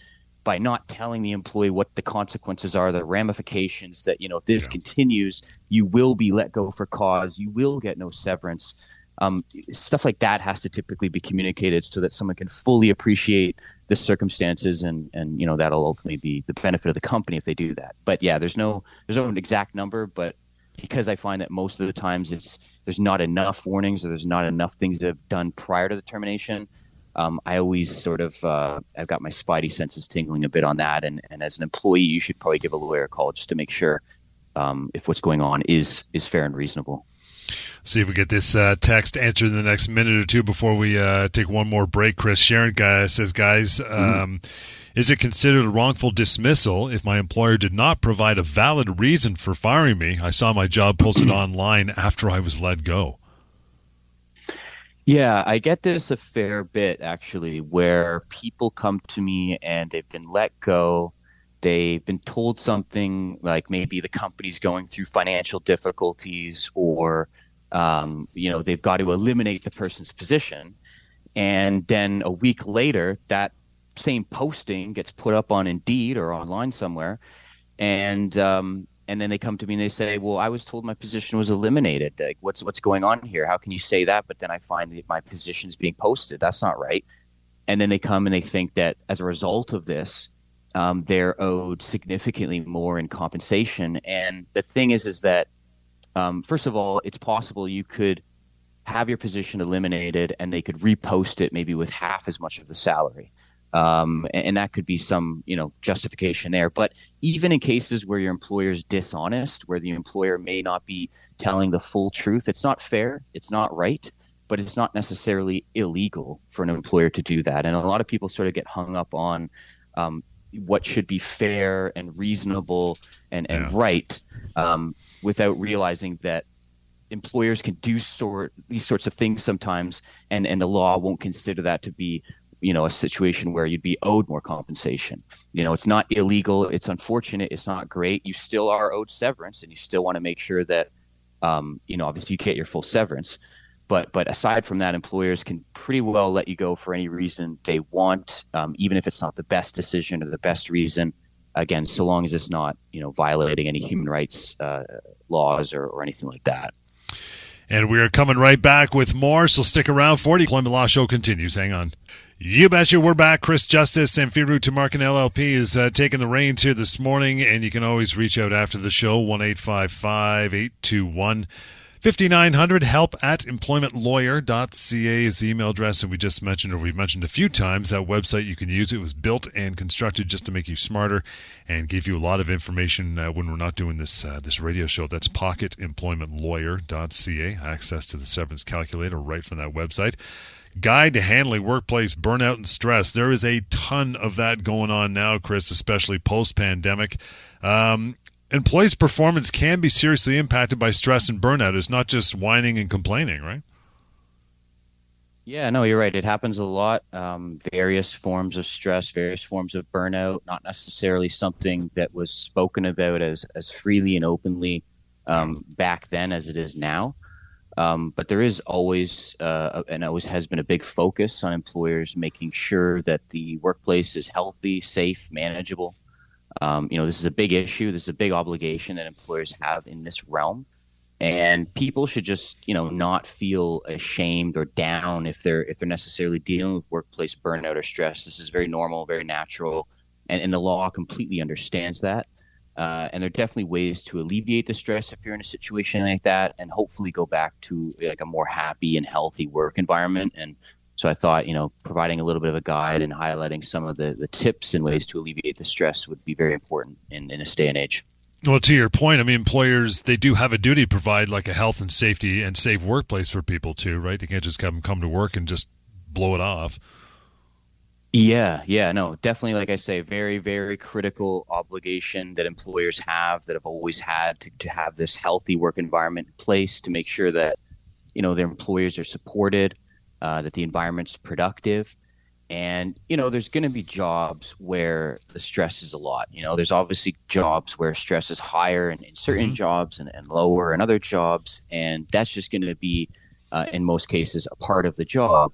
by 0.42 0.56
not 0.56 0.88
telling 0.88 1.20
the 1.20 1.32
employee 1.32 1.70
what 1.70 1.94
the 1.96 2.02
consequences 2.02 2.74
are, 2.74 2.92
the 2.92 3.04
ramifications 3.04 4.02
that 4.02 4.22
you 4.22 4.28
know 4.28 4.38
if 4.38 4.46
this 4.46 4.64
yeah. 4.64 4.70
continues, 4.70 5.62
you 5.68 5.84
will 5.84 6.14
be 6.14 6.32
let 6.32 6.50
go 6.50 6.70
for 6.70 6.86
cause, 6.86 7.38
you 7.38 7.50
will 7.50 7.78
get 7.78 7.98
no 7.98 8.08
severance. 8.08 8.74
Um, 9.20 9.44
stuff 9.70 10.04
like 10.04 10.18
that 10.20 10.40
has 10.40 10.60
to 10.60 10.70
typically 10.70 11.08
be 11.08 11.20
communicated 11.20 11.84
so 11.84 12.00
that 12.00 12.12
someone 12.12 12.36
can 12.36 12.48
fully 12.48 12.88
appreciate 12.88 13.60
the 13.88 13.96
circumstances 13.96 14.82
and 14.82 15.10
and 15.12 15.38
you 15.38 15.46
know 15.46 15.56
that'll 15.56 15.84
ultimately 15.84 16.16
be 16.16 16.42
the 16.46 16.54
benefit 16.54 16.88
of 16.88 16.94
the 16.94 17.00
company 17.00 17.36
if 17.36 17.44
they 17.44 17.54
do 17.54 17.74
that. 17.74 17.96
But 18.04 18.22
yeah, 18.22 18.38
there's 18.38 18.56
no 18.56 18.82
there's 19.06 19.16
no 19.16 19.28
exact 19.28 19.74
number, 19.74 20.06
but 20.06 20.36
because 20.80 21.08
I 21.08 21.16
find 21.16 21.42
that 21.42 21.50
most 21.50 21.80
of 21.80 21.86
the 21.86 21.92
times 21.92 22.32
it's 22.32 22.58
there's 22.84 23.00
not 23.00 23.20
enough 23.20 23.66
warnings 23.66 24.04
or 24.04 24.08
there's 24.08 24.26
not 24.26 24.44
enough 24.44 24.74
things 24.74 24.98
that 25.00 25.08
have 25.08 25.28
done 25.28 25.52
prior 25.52 25.88
to 25.88 25.96
the 25.96 26.02
termination. 26.02 26.68
Um, 27.16 27.40
I 27.44 27.58
always 27.58 27.94
sort 27.94 28.20
of 28.20 28.42
uh, 28.44 28.80
I've 28.96 29.08
got 29.08 29.20
my 29.20 29.30
spidey 29.30 29.72
senses 29.72 30.06
tingling 30.08 30.44
a 30.44 30.48
bit 30.48 30.64
on 30.64 30.76
that, 30.78 31.04
and 31.04 31.20
and 31.30 31.42
as 31.42 31.58
an 31.58 31.62
employee, 31.62 32.02
you 32.02 32.20
should 32.20 32.38
probably 32.38 32.58
give 32.58 32.72
a 32.72 32.76
lawyer 32.76 33.04
a 33.04 33.08
call 33.08 33.32
just 33.32 33.48
to 33.50 33.54
make 33.54 33.70
sure 33.70 34.00
um, 34.56 34.90
if 34.94 35.08
what's 35.08 35.20
going 35.20 35.40
on 35.40 35.62
is 35.62 36.04
is 36.12 36.26
fair 36.26 36.44
and 36.44 36.56
reasonable. 36.56 37.04
See 37.82 38.00
if 38.00 38.08
we 38.08 38.14
get 38.14 38.28
this 38.28 38.54
uh, 38.54 38.76
text 38.80 39.16
answered 39.16 39.48
in 39.48 39.56
the 39.56 39.62
next 39.62 39.88
minute 39.88 40.14
or 40.14 40.26
two 40.26 40.42
before 40.42 40.76
we 40.76 40.98
uh, 40.98 41.28
take 41.28 41.48
one 41.48 41.68
more 41.68 41.86
break. 41.86 42.16
Chris 42.16 42.38
Sharon 42.38 42.74
guy 42.74 43.06
says, 43.06 43.32
guys. 43.32 43.80
Mm-hmm. 43.80 44.22
Um, 44.22 44.40
is 44.94 45.08
it 45.08 45.20
considered 45.20 45.64
a 45.64 45.68
wrongful 45.68 46.10
dismissal 46.10 46.88
if 46.88 47.04
my 47.04 47.18
employer 47.18 47.56
did 47.56 47.72
not 47.72 48.00
provide 48.00 48.38
a 48.38 48.42
valid 48.42 48.98
reason 48.98 49.36
for 49.36 49.54
firing 49.54 49.98
me? 49.98 50.18
I 50.20 50.30
saw 50.30 50.52
my 50.52 50.66
job 50.66 50.98
posted 50.98 51.30
online 51.30 51.90
after 51.96 52.28
I 52.28 52.40
was 52.40 52.60
let 52.60 52.82
go. 52.82 53.18
Yeah, 55.06 55.42
I 55.46 55.58
get 55.58 55.82
this 55.82 56.10
a 56.10 56.16
fair 56.16 56.64
bit 56.64 57.00
actually, 57.00 57.60
where 57.60 58.22
people 58.28 58.70
come 58.70 59.00
to 59.08 59.20
me 59.20 59.58
and 59.62 59.90
they've 59.90 60.08
been 60.08 60.28
let 60.28 60.58
go. 60.60 61.12
They've 61.62 62.04
been 62.04 62.20
told 62.20 62.58
something 62.58 63.38
like 63.42 63.70
maybe 63.70 64.00
the 64.00 64.08
company's 64.08 64.58
going 64.58 64.86
through 64.86 65.06
financial 65.06 65.60
difficulties 65.60 66.70
or, 66.74 67.28
um, 67.72 68.28
you 68.34 68.50
know, 68.50 68.62
they've 68.62 68.80
got 68.80 68.98
to 68.98 69.12
eliminate 69.12 69.64
the 69.64 69.70
person's 69.70 70.12
position. 70.12 70.74
And 71.36 71.86
then 71.86 72.22
a 72.24 72.30
week 72.30 72.66
later, 72.66 73.18
that 73.28 73.52
same 73.96 74.24
posting 74.24 74.92
gets 74.92 75.12
put 75.12 75.34
up 75.34 75.52
on 75.52 75.66
Indeed 75.66 76.16
or 76.16 76.32
online 76.32 76.72
somewhere, 76.72 77.20
and 77.78 78.36
um, 78.38 78.86
and 79.06 79.20
then 79.20 79.30
they 79.30 79.38
come 79.38 79.58
to 79.58 79.66
me 79.66 79.74
and 79.74 79.82
they 79.82 79.88
say, 79.88 80.18
"Well, 80.18 80.38
I 80.38 80.48
was 80.48 80.64
told 80.64 80.84
my 80.84 80.94
position 80.94 81.38
was 81.38 81.50
eliminated. 81.50 82.14
Like, 82.18 82.38
what's 82.40 82.62
what's 82.62 82.80
going 82.80 83.04
on 83.04 83.22
here? 83.22 83.46
How 83.46 83.58
can 83.58 83.72
you 83.72 83.78
say 83.78 84.04
that?" 84.04 84.26
But 84.26 84.38
then 84.38 84.50
I 84.50 84.58
find 84.58 84.92
that 84.92 85.08
my 85.08 85.20
position 85.20 85.68
is 85.68 85.76
being 85.76 85.94
posted. 85.94 86.40
That's 86.40 86.62
not 86.62 86.78
right. 86.78 87.04
And 87.68 87.80
then 87.80 87.90
they 87.90 87.98
come 87.98 88.26
and 88.26 88.34
they 88.34 88.40
think 88.40 88.74
that 88.74 88.96
as 89.08 89.20
a 89.20 89.24
result 89.24 89.72
of 89.72 89.86
this, 89.86 90.30
um, 90.74 91.04
they're 91.04 91.40
owed 91.40 91.82
significantly 91.82 92.60
more 92.60 92.98
in 92.98 93.06
compensation. 93.08 93.96
And 94.04 94.46
the 94.54 94.62
thing 94.62 94.90
is, 94.90 95.06
is 95.06 95.20
that 95.20 95.48
um, 96.20 96.42
first 96.42 96.66
of 96.66 96.76
all, 96.76 97.00
it's 97.04 97.18
possible 97.18 97.68
you 97.68 97.84
could 97.84 98.22
have 98.84 99.08
your 99.08 99.18
position 99.18 99.60
eliminated 99.60 100.34
and 100.38 100.52
they 100.52 100.62
could 100.62 100.78
repost 100.78 101.40
it 101.40 101.52
maybe 101.52 101.74
with 101.74 101.90
half 101.90 102.26
as 102.28 102.40
much 102.40 102.58
of 102.58 102.66
the 102.66 102.74
salary. 102.74 103.32
Um, 103.72 104.26
and, 104.34 104.46
and, 104.46 104.56
that 104.56 104.72
could 104.72 104.84
be 104.84 104.98
some 104.98 105.44
you 105.46 105.54
know 105.54 105.72
justification 105.80 106.50
there. 106.50 106.70
But 106.70 106.92
even 107.20 107.52
in 107.52 107.60
cases 107.60 108.04
where 108.04 108.18
your 108.18 108.32
employer 108.32 108.70
is 108.70 108.82
dishonest 108.82 109.68
where 109.68 109.78
the 109.78 109.90
employer 109.90 110.38
may 110.38 110.60
not 110.60 110.84
be 110.86 111.08
telling 111.38 111.70
the 111.70 111.78
full 111.78 112.10
truth 112.10 112.48
it's 112.48 112.64
not 112.64 112.80
fair 112.80 113.22
it's 113.32 113.48
not 113.48 113.74
right 113.76 114.10
but 114.50 114.58
it's 114.58 114.76
not 114.76 114.92
necessarily 114.96 115.64
illegal 115.76 116.40
for 116.48 116.64
an 116.64 116.70
employer 116.70 117.08
to 117.08 117.22
do 117.22 117.40
that. 117.40 117.64
And 117.64 117.76
a 117.76 117.78
lot 117.78 118.00
of 118.00 118.08
people 118.08 118.28
sort 118.28 118.48
of 118.48 118.52
get 118.52 118.66
hung 118.66 118.96
up 118.96 119.14
on 119.14 119.48
um, 119.96 120.24
what 120.64 120.84
should 120.84 121.06
be 121.06 121.18
fair 121.18 121.92
and 121.94 122.18
reasonable 122.18 122.98
and, 123.30 123.48
and 123.48 123.70
yeah. 123.70 123.78
right. 123.78 124.20
Um, 124.56 124.96
without 125.22 125.58
realizing 125.58 126.18
that 126.22 126.44
employers 127.10 127.60
can 127.60 127.74
do 127.74 127.98
sort 127.98 128.52
these 128.68 128.86
sorts 128.86 129.06
of 129.06 129.14
things 129.14 129.42
sometimes 129.42 130.00
and 130.30 130.46
and 130.46 130.60
the 130.60 130.66
law 130.66 130.96
won't 130.96 131.18
consider 131.18 131.60
that 131.60 131.82
to 131.82 131.90
be 131.90 132.22
you 132.60 132.72
know 132.72 132.84
a 132.84 132.90
situation 132.90 133.52
where 133.52 133.66
you'd 133.66 133.82
be 133.82 133.98
owed 134.02 134.28
more 134.28 134.40
compensation. 134.40 135.22
You 135.52 135.64
know 135.64 135.72
it's 135.72 135.86
not 135.86 136.06
illegal 136.10 136.68
it's 136.68 136.88
unfortunate 136.88 137.48
it's 137.50 137.66
not 137.66 137.88
great. 137.88 138.24
You 138.24 138.32
still 138.32 138.68
are 138.68 138.92
owed 138.92 139.10
severance 139.10 139.62
and 139.62 139.72
you 139.72 139.76
still 139.76 140.04
want 140.04 140.16
to 140.16 140.20
make 140.20 140.38
sure 140.38 140.64
that 140.66 140.90
um, 141.42 141.80
you 141.86 141.96
know 141.96 142.06
obviously 142.06 142.34
you 142.34 142.38
get 142.38 142.56
your 142.56 142.66
full 142.66 142.82
severance. 142.82 143.38
But 143.88 144.12
but 144.12 144.30
aside 144.30 144.64
from 144.64 144.78
that 144.78 144.94
employers 144.94 145.42
can 145.42 145.64
pretty 145.72 146.00
well 146.00 146.30
let 146.32 146.46
you 146.46 146.54
go 146.54 146.76
for 146.76 146.94
any 146.94 147.08
reason 147.08 147.58
they 147.64 147.80
want 147.90 148.44
um, 148.54 148.74
even 148.78 148.96
if 148.96 149.06
it's 149.06 149.20
not 149.20 149.34
the 149.36 149.42
best 149.42 149.74
decision 149.74 150.22
or 150.22 150.30
the 150.30 150.38
best 150.38 150.70
reason 150.70 151.12
again 151.54 151.84
so 151.84 152.04
long 152.04 152.24
as 152.24 152.32
it's 152.32 152.50
not 152.50 152.76
you 152.92 153.00
know 153.00 153.10
violating 153.10 153.66
any 153.66 153.80
human 153.80 154.08
rights 154.08 154.56
uh, 154.60 154.84
laws 155.28 155.74
or, 155.74 155.86
or 155.86 156.02
anything 156.02 156.28
like 156.28 156.44
that 156.44 156.72
and 157.70 157.88
we 157.88 158.00
are 158.00 158.08
coming 158.08 158.36
right 158.36 158.60
back 158.60 158.94
with 158.94 159.14
more, 159.14 159.46
so 159.46 159.62
stick 159.62 159.88
around 159.88 160.16
for 160.16 160.36
the 160.36 160.42
Employment 160.42 160.72
Law 160.72 160.88
Show 160.88 161.06
continues. 161.06 161.54
Hang 161.54 161.72
on. 161.72 161.92
You 162.36 162.68
betcha. 162.68 162.98
We're 162.98 163.14
back. 163.14 163.42
Chris 163.42 163.64
Justice 163.64 164.16
Samfiru 164.16 164.58
Tumarkin 164.58 165.00
LLP 165.00 165.38
is 165.38 165.76
uh, 165.76 165.90
taking 165.90 166.18
the 166.18 166.26
reins 166.26 166.62
here 166.62 166.74
this 166.74 166.98
morning, 166.98 167.40
and 167.40 167.62
you 167.62 167.70
can 167.70 167.84
always 167.84 168.16
reach 168.16 168.38
out 168.38 168.52
after 168.52 168.76
the 168.76 168.90
show, 168.90 169.18
1 169.18 169.40
821 169.40 171.46
5900 172.00 172.82
help 172.82 173.14
at 173.22 173.40
employmentlawyer.ca 173.40 175.24
is 175.26 175.40
the 175.40 175.50
email 175.50 175.68
address 175.68 176.02
and 176.02 176.10
we 176.10 176.16
just 176.16 176.42
mentioned 176.42 176.72
or 176.72 176.78
we've 176.78 176.96
mentioned 176.96 177.24
a 177.24 177.28
few 177.28 177.50
times. 177.50 177.90
That 177.90 178.06
website 178.06 178.46
you 178.46 178.56
can 178.56 178.70
use 178.70 178.90
it 178.90 179.02
was 179.02 179.12
built 179.12 179.46
and 179.54 179.76
constructed 179.76 180.26
just 180.26 180.46
to 180.46 180.52
make 180.52 180.66
you 180.66 180.76
smarter 180.76 181.22
and 181.68 181.90
give 181.90 182.06
you 182.06 182.16
a 182.16 182.18
lot 182.18 182.40
of 182.40 182.48
information 182.48 183.18
uh, 183.18 183.30
when 183.30 183.50
we're 183.50 183.56
not 183.56 183.74
doing 183.74 183.98
this 183.98 184.24
uh, 184.24 184.40
this 184.42 184.60
radio 184.60 184.86
show. 184.86 185.08
That's 185.08 185.28
pocketemploymentlawyer.ca 185.28 187.58
access 187.62 188.06
to 188.06 188.16
the 188.16 188.24
severance 188.24 188.64
calculator 188.64 189.18
right 189.18 189.44
from 189.44 189.58
that 189.58 189.74
website. 189.74 190.14
Guide 190.80 191.12
to 191.12 191.20
handling 191.20 191.64
workplace 191.64 192.14
burnout 192.14 192.54
and 192.54 192.66
stress. 192.66 193.12
There 193.12 193.30
is 193.30 193.44
a 193.44 193.60
ton 193.68 194.16
of 194.16 194.36
that 194.36 194.64
going 194.64 194.90
on 194.90 195.12
now 195.12 195.38
chris 195.38 195.70
especially 195.70 196.18
post 196.18 196.56
pandemic 196.56 197.18
um, 197.62 198.16
employees' 198.50 198.94
performance 198.94 199.50
can 199.50 199.80
be 199.80 199.88
seriously 199.88 200.36
impacted 200.36 200.78
by 200.78 200.90
stress 200.90 201.28
and 201.28 201.40
burnout. 201.40 201.76
It's 201.76 201.90
not 201.90 202.08
just 202.08 202.34
whining 202.34 202.78
and 202.78 202.90
complaining, 202.90 203.42
right? 203.42 203.62
Yeah, 205.44 205.70
no, 205.70 205.82
you're 205.82 205.98
right. 205.98 206.14
It 206.14 206.24
happens 206.24 206.58
a 206.58 206.64
lot. 206.64 207.02
Um, 207.12 207.58
various 207.72 208.12
forms 208.12 208.56
of 208.56 208.66
stress, 208.66 209.10
various 209.10 209.42
forms 209.42 209.74
of 209.74 209.90
burnout, 209.90 210.40
not 210.46 210.62
necessarily 210.62 211.28
something 211.28 211.90
that 211.94 212.14
was 212.14 212.30
spoken 212.30 212.84
about 212.84 213.22
as, 213.22 213.44
as 213.56 213.70
freely 213.70 214.16
and 214.16 214.24
openly 214.24 214.84
um, 215.26 215.64
back 215.70 216.08
then 216.08 216.32
as 216.32 216.48
it 216.48 216.56
is 216.56 216.76
now. 216.76 217.16
Um, 217.76 218.12
but 218.14 218.28
there 218.28 218.42
is 218.42 218.60
always, 218.60 219.34
uh, 219.40 219.82
and 219.88 220.04
always 220.04 220.26
has 220.26 220.46
been 220.46 220.58
a 220.58 220.64
big 220.64 220.84
focus 220.84 221.42
on 221.42 221.52
employers 221.52 222.16
making 222.16 222.50
sure 222.50 223.00
that 223.02 223.20
the 223.30 223.56
workplace 223.58 224.16
is 224.16 224.28
healthy, 224.28 224.80
safe, 224.80 225.28
manageable, 225.32 225.94
um, 226.60 226.88
you 226.90 226.98
know, 226.98 227.06
this 227.06 227.20
is 227.20 227.26
a 227.26 227.30
big 227.30 227.52
issue. 227.52 227.92
This 227.92 228.02
is 228.02 228.08
a 228.08 228.14
big 228.14 228.32
obligation 228.32 228.96
that 228.96 229.06
employers 229.06 229.54
have 229.60 229.86
in 229.86 230.02
this 230.04 230.24
realm, 230.24 230.66
and 231.20 231.72
people 231.74 232.06
should 232.06 232.24
just, 232.24 232.58
you 232.66 232.74
know, 232.74 232.88
not 232.88 233.26
feel 233.26 233.82
ashamed 233.86 234.56
or 234.56 234.64
down 234.64 235.26
if 235.26 235.42
they're 235.42 235.64
if 235.64 235.78
they're 235.78 235.88
necessarily 235.88 236.38
dealing 236.38 236.74
with 236.74 236.84
workplace 236.90 237.34
burnout 237.34 237.76
or 237.76 237.82
stress. 237.82 238.24
This 238.24 238.40
is 238.40 238.48
very 238.48 238.66
normal, 238.66 239.06
very 239.06 239.24
natural, 239.24 239.88
and, 240.28 240.42
and 240.42 240.52
the 240.52 240.60
law 240.60 240.90
completely 240.90 241.40
understands 241.40 242.00
that. 242.00 242.26
Uh, 242.76 243.08
and 243.12 243.22
there 243.22 243.26
are 243.26 243.30
definitely 243.30 243.64
ways 243.64 244.02
to 244.02 244.20
alleviate 244.20 244.66
the 244.66 244.72
stress 244.72 245.12
if 245.12 245.18
you're 245.24 245.34
in 245.34 245.40
a 245.40 245.44
situation 245.44 246.02
like 246.02 246.22
that, 246.22 246.54
and 246.58 246.70
hopefully 246.70 247.10
go 247.10 247.26
back 247.26 247.52
to 247.60 247.92
like 248.00 248.22
a 248.22 248.26
more 248.26 248.46
happy 248.46 248.96
and 248.96 249.04
healthy 249.04 249.46
work 249.46 249.76
environment. 249.76 250.32
And 250.36 250.56
so 251.00 251.08
I 251.08 251.14
thought, 251.14 251.48
you 251.48 251.54
know, 251.54 251.72
providing 251.82 252.20
a 252.20 252.24
little 252.24 252.42
bit 252.42 252.50
of 252.50 252.56
a 252.56 252.60
guide 252.60 253.00
and 253.00 253.10
highlighting 253.10 253.64
some 253.64 253.86
of 253.86 253.96
the, 253.96 254.12
the 254.12 254.28
tips 254.28 254.74
and 254.74 254.84
ways 254.84 255.06
to 255.06 255.18
alleviate 255.18 255.56
the 255.56 255.64
stress 255.64 256.06
would 256.06 256.22
be 256.26 256.34
very 256.34 256.52
important 256.52 256.98
in, 257.10 257.30
in 257.30 257.38
this 257.38 257.54
day 257.54 257.68
and 257.68 257.78
age. 257.78 258.04
Well, 258.44 258.60
to 258.60 258.74
your 258.74 258.90
point, 258.90 259.18
I 259.18 259.22
mean, 259.22 259.36
employers 259.36 260.02
they 260.02 260.16
do 260.16 260.34
have 260.34 260.52
a 260.52 260.58
duty 260.58 260.82
to 260.82 260.88
provide 260.88 261.30
like 261.30 261.48
a 261.48 261.54
health 261.54 261.80
and 261.80 261.90
safety 261.90 262.42
and 262.42 262.54
safe 262.54 262.82
workplace 262.82 263.30
for 263.30 263.40
people 263.40 263.72
too, 263.72 263.98
right? 263.98 264.20
They 264.20 264.26
can't 264.26 264.44
just 264.44 264.58
come 264.58 264.82
come 264.82 265.00
to 265.00 265.08
work 265.08 265.38
and 265.38 265.48
just 265.48 265.70
blow 266.06 266.34
it 266.34 266.42
off. 266.42 266.78
Yeah, 268.12 268.62
yeah, 268.66 268.92
no, 268.92 269.16
definitely. 269.22 269.54
Like 269.54 269.70
I 269.70 269.76
say, 269.76 270.02
very, 270.02 270.36
very 270.36 270.76
critical 270.76 271.46
obligation 271.48 272.34
that 272.34 272.44
employers 272.44 272.98
have 272.98 273.46
that 273.46 273.54
have 273.54 273.64
always 273.64 274.00
had 274.00 274.38
to, 274.40 274.50
to 274.58 274.68
have 274.68 274.96
this 274.96 275.16
healthy 275.16 275.56
work 275.56 275.78
environment 275.78 276.26
in 276.26 276.34
place 276.34 276.78
to 276.82 276.90
make 276.90 277.06
sure 277.06 277.32
that 277.32 277.58
you 278.12 278.20
know 278.20 278.34
their 278.34 278.44
employees 278.44 278.98
are 278.98 279.04
supported, 279.04 279.72
uh, 280.22 280.42
that 280.42 280.52
the 280.52 280.62
environment's 280.62 281.16
productive. 281.16 281.96
And, 282.48 282.98
you 283.08 283.16
know, 283.16 283.30
there's 283.30 283.48
going 283.48 283.62
to 283.62 283.68
be 283.68 283.84
jobs 283.84 284.52
where 284.58 285.20
the 285.32 285.38
stress 285.38 285.82
is 285.82 285.92
a 285.92 285.98
lot. 285.98 286.26
You 286.32 286.42
know, 286.42 286.56
there's 286.56 286.72
obviously 286.72 287.14
jobs 287.28 287.78
where 287.78 287.94
stress 287.94 288.28
is 288.28 288.40
higher 288.40 288.90
in, 288.90 289.02
in 289.04 289.14
certain 289.14 289.46
mm-hmm. 289.46 289.54
jobs 289.54 290.00
and, 290.00 290.10
and 290.12 290.26
lower 290.26 290.74
in 290.74 290.80
other 290.80 290.98
jobs. 290.98 291.62
And 291.70 292.08
that's 292.12 292.32
just 292.32 292.50
going 292.50 292.62
to 292.62 292.74
be, 292.74 293.08
uh, 293.52 293.66
in 293.72 293.84
most 293.84 294.08
cases, 294.08 294.48
a 294.50 294.56
part 294.56 294.84
of 294.84 294.96
the 294.96 295.04
job. 295.04 295.52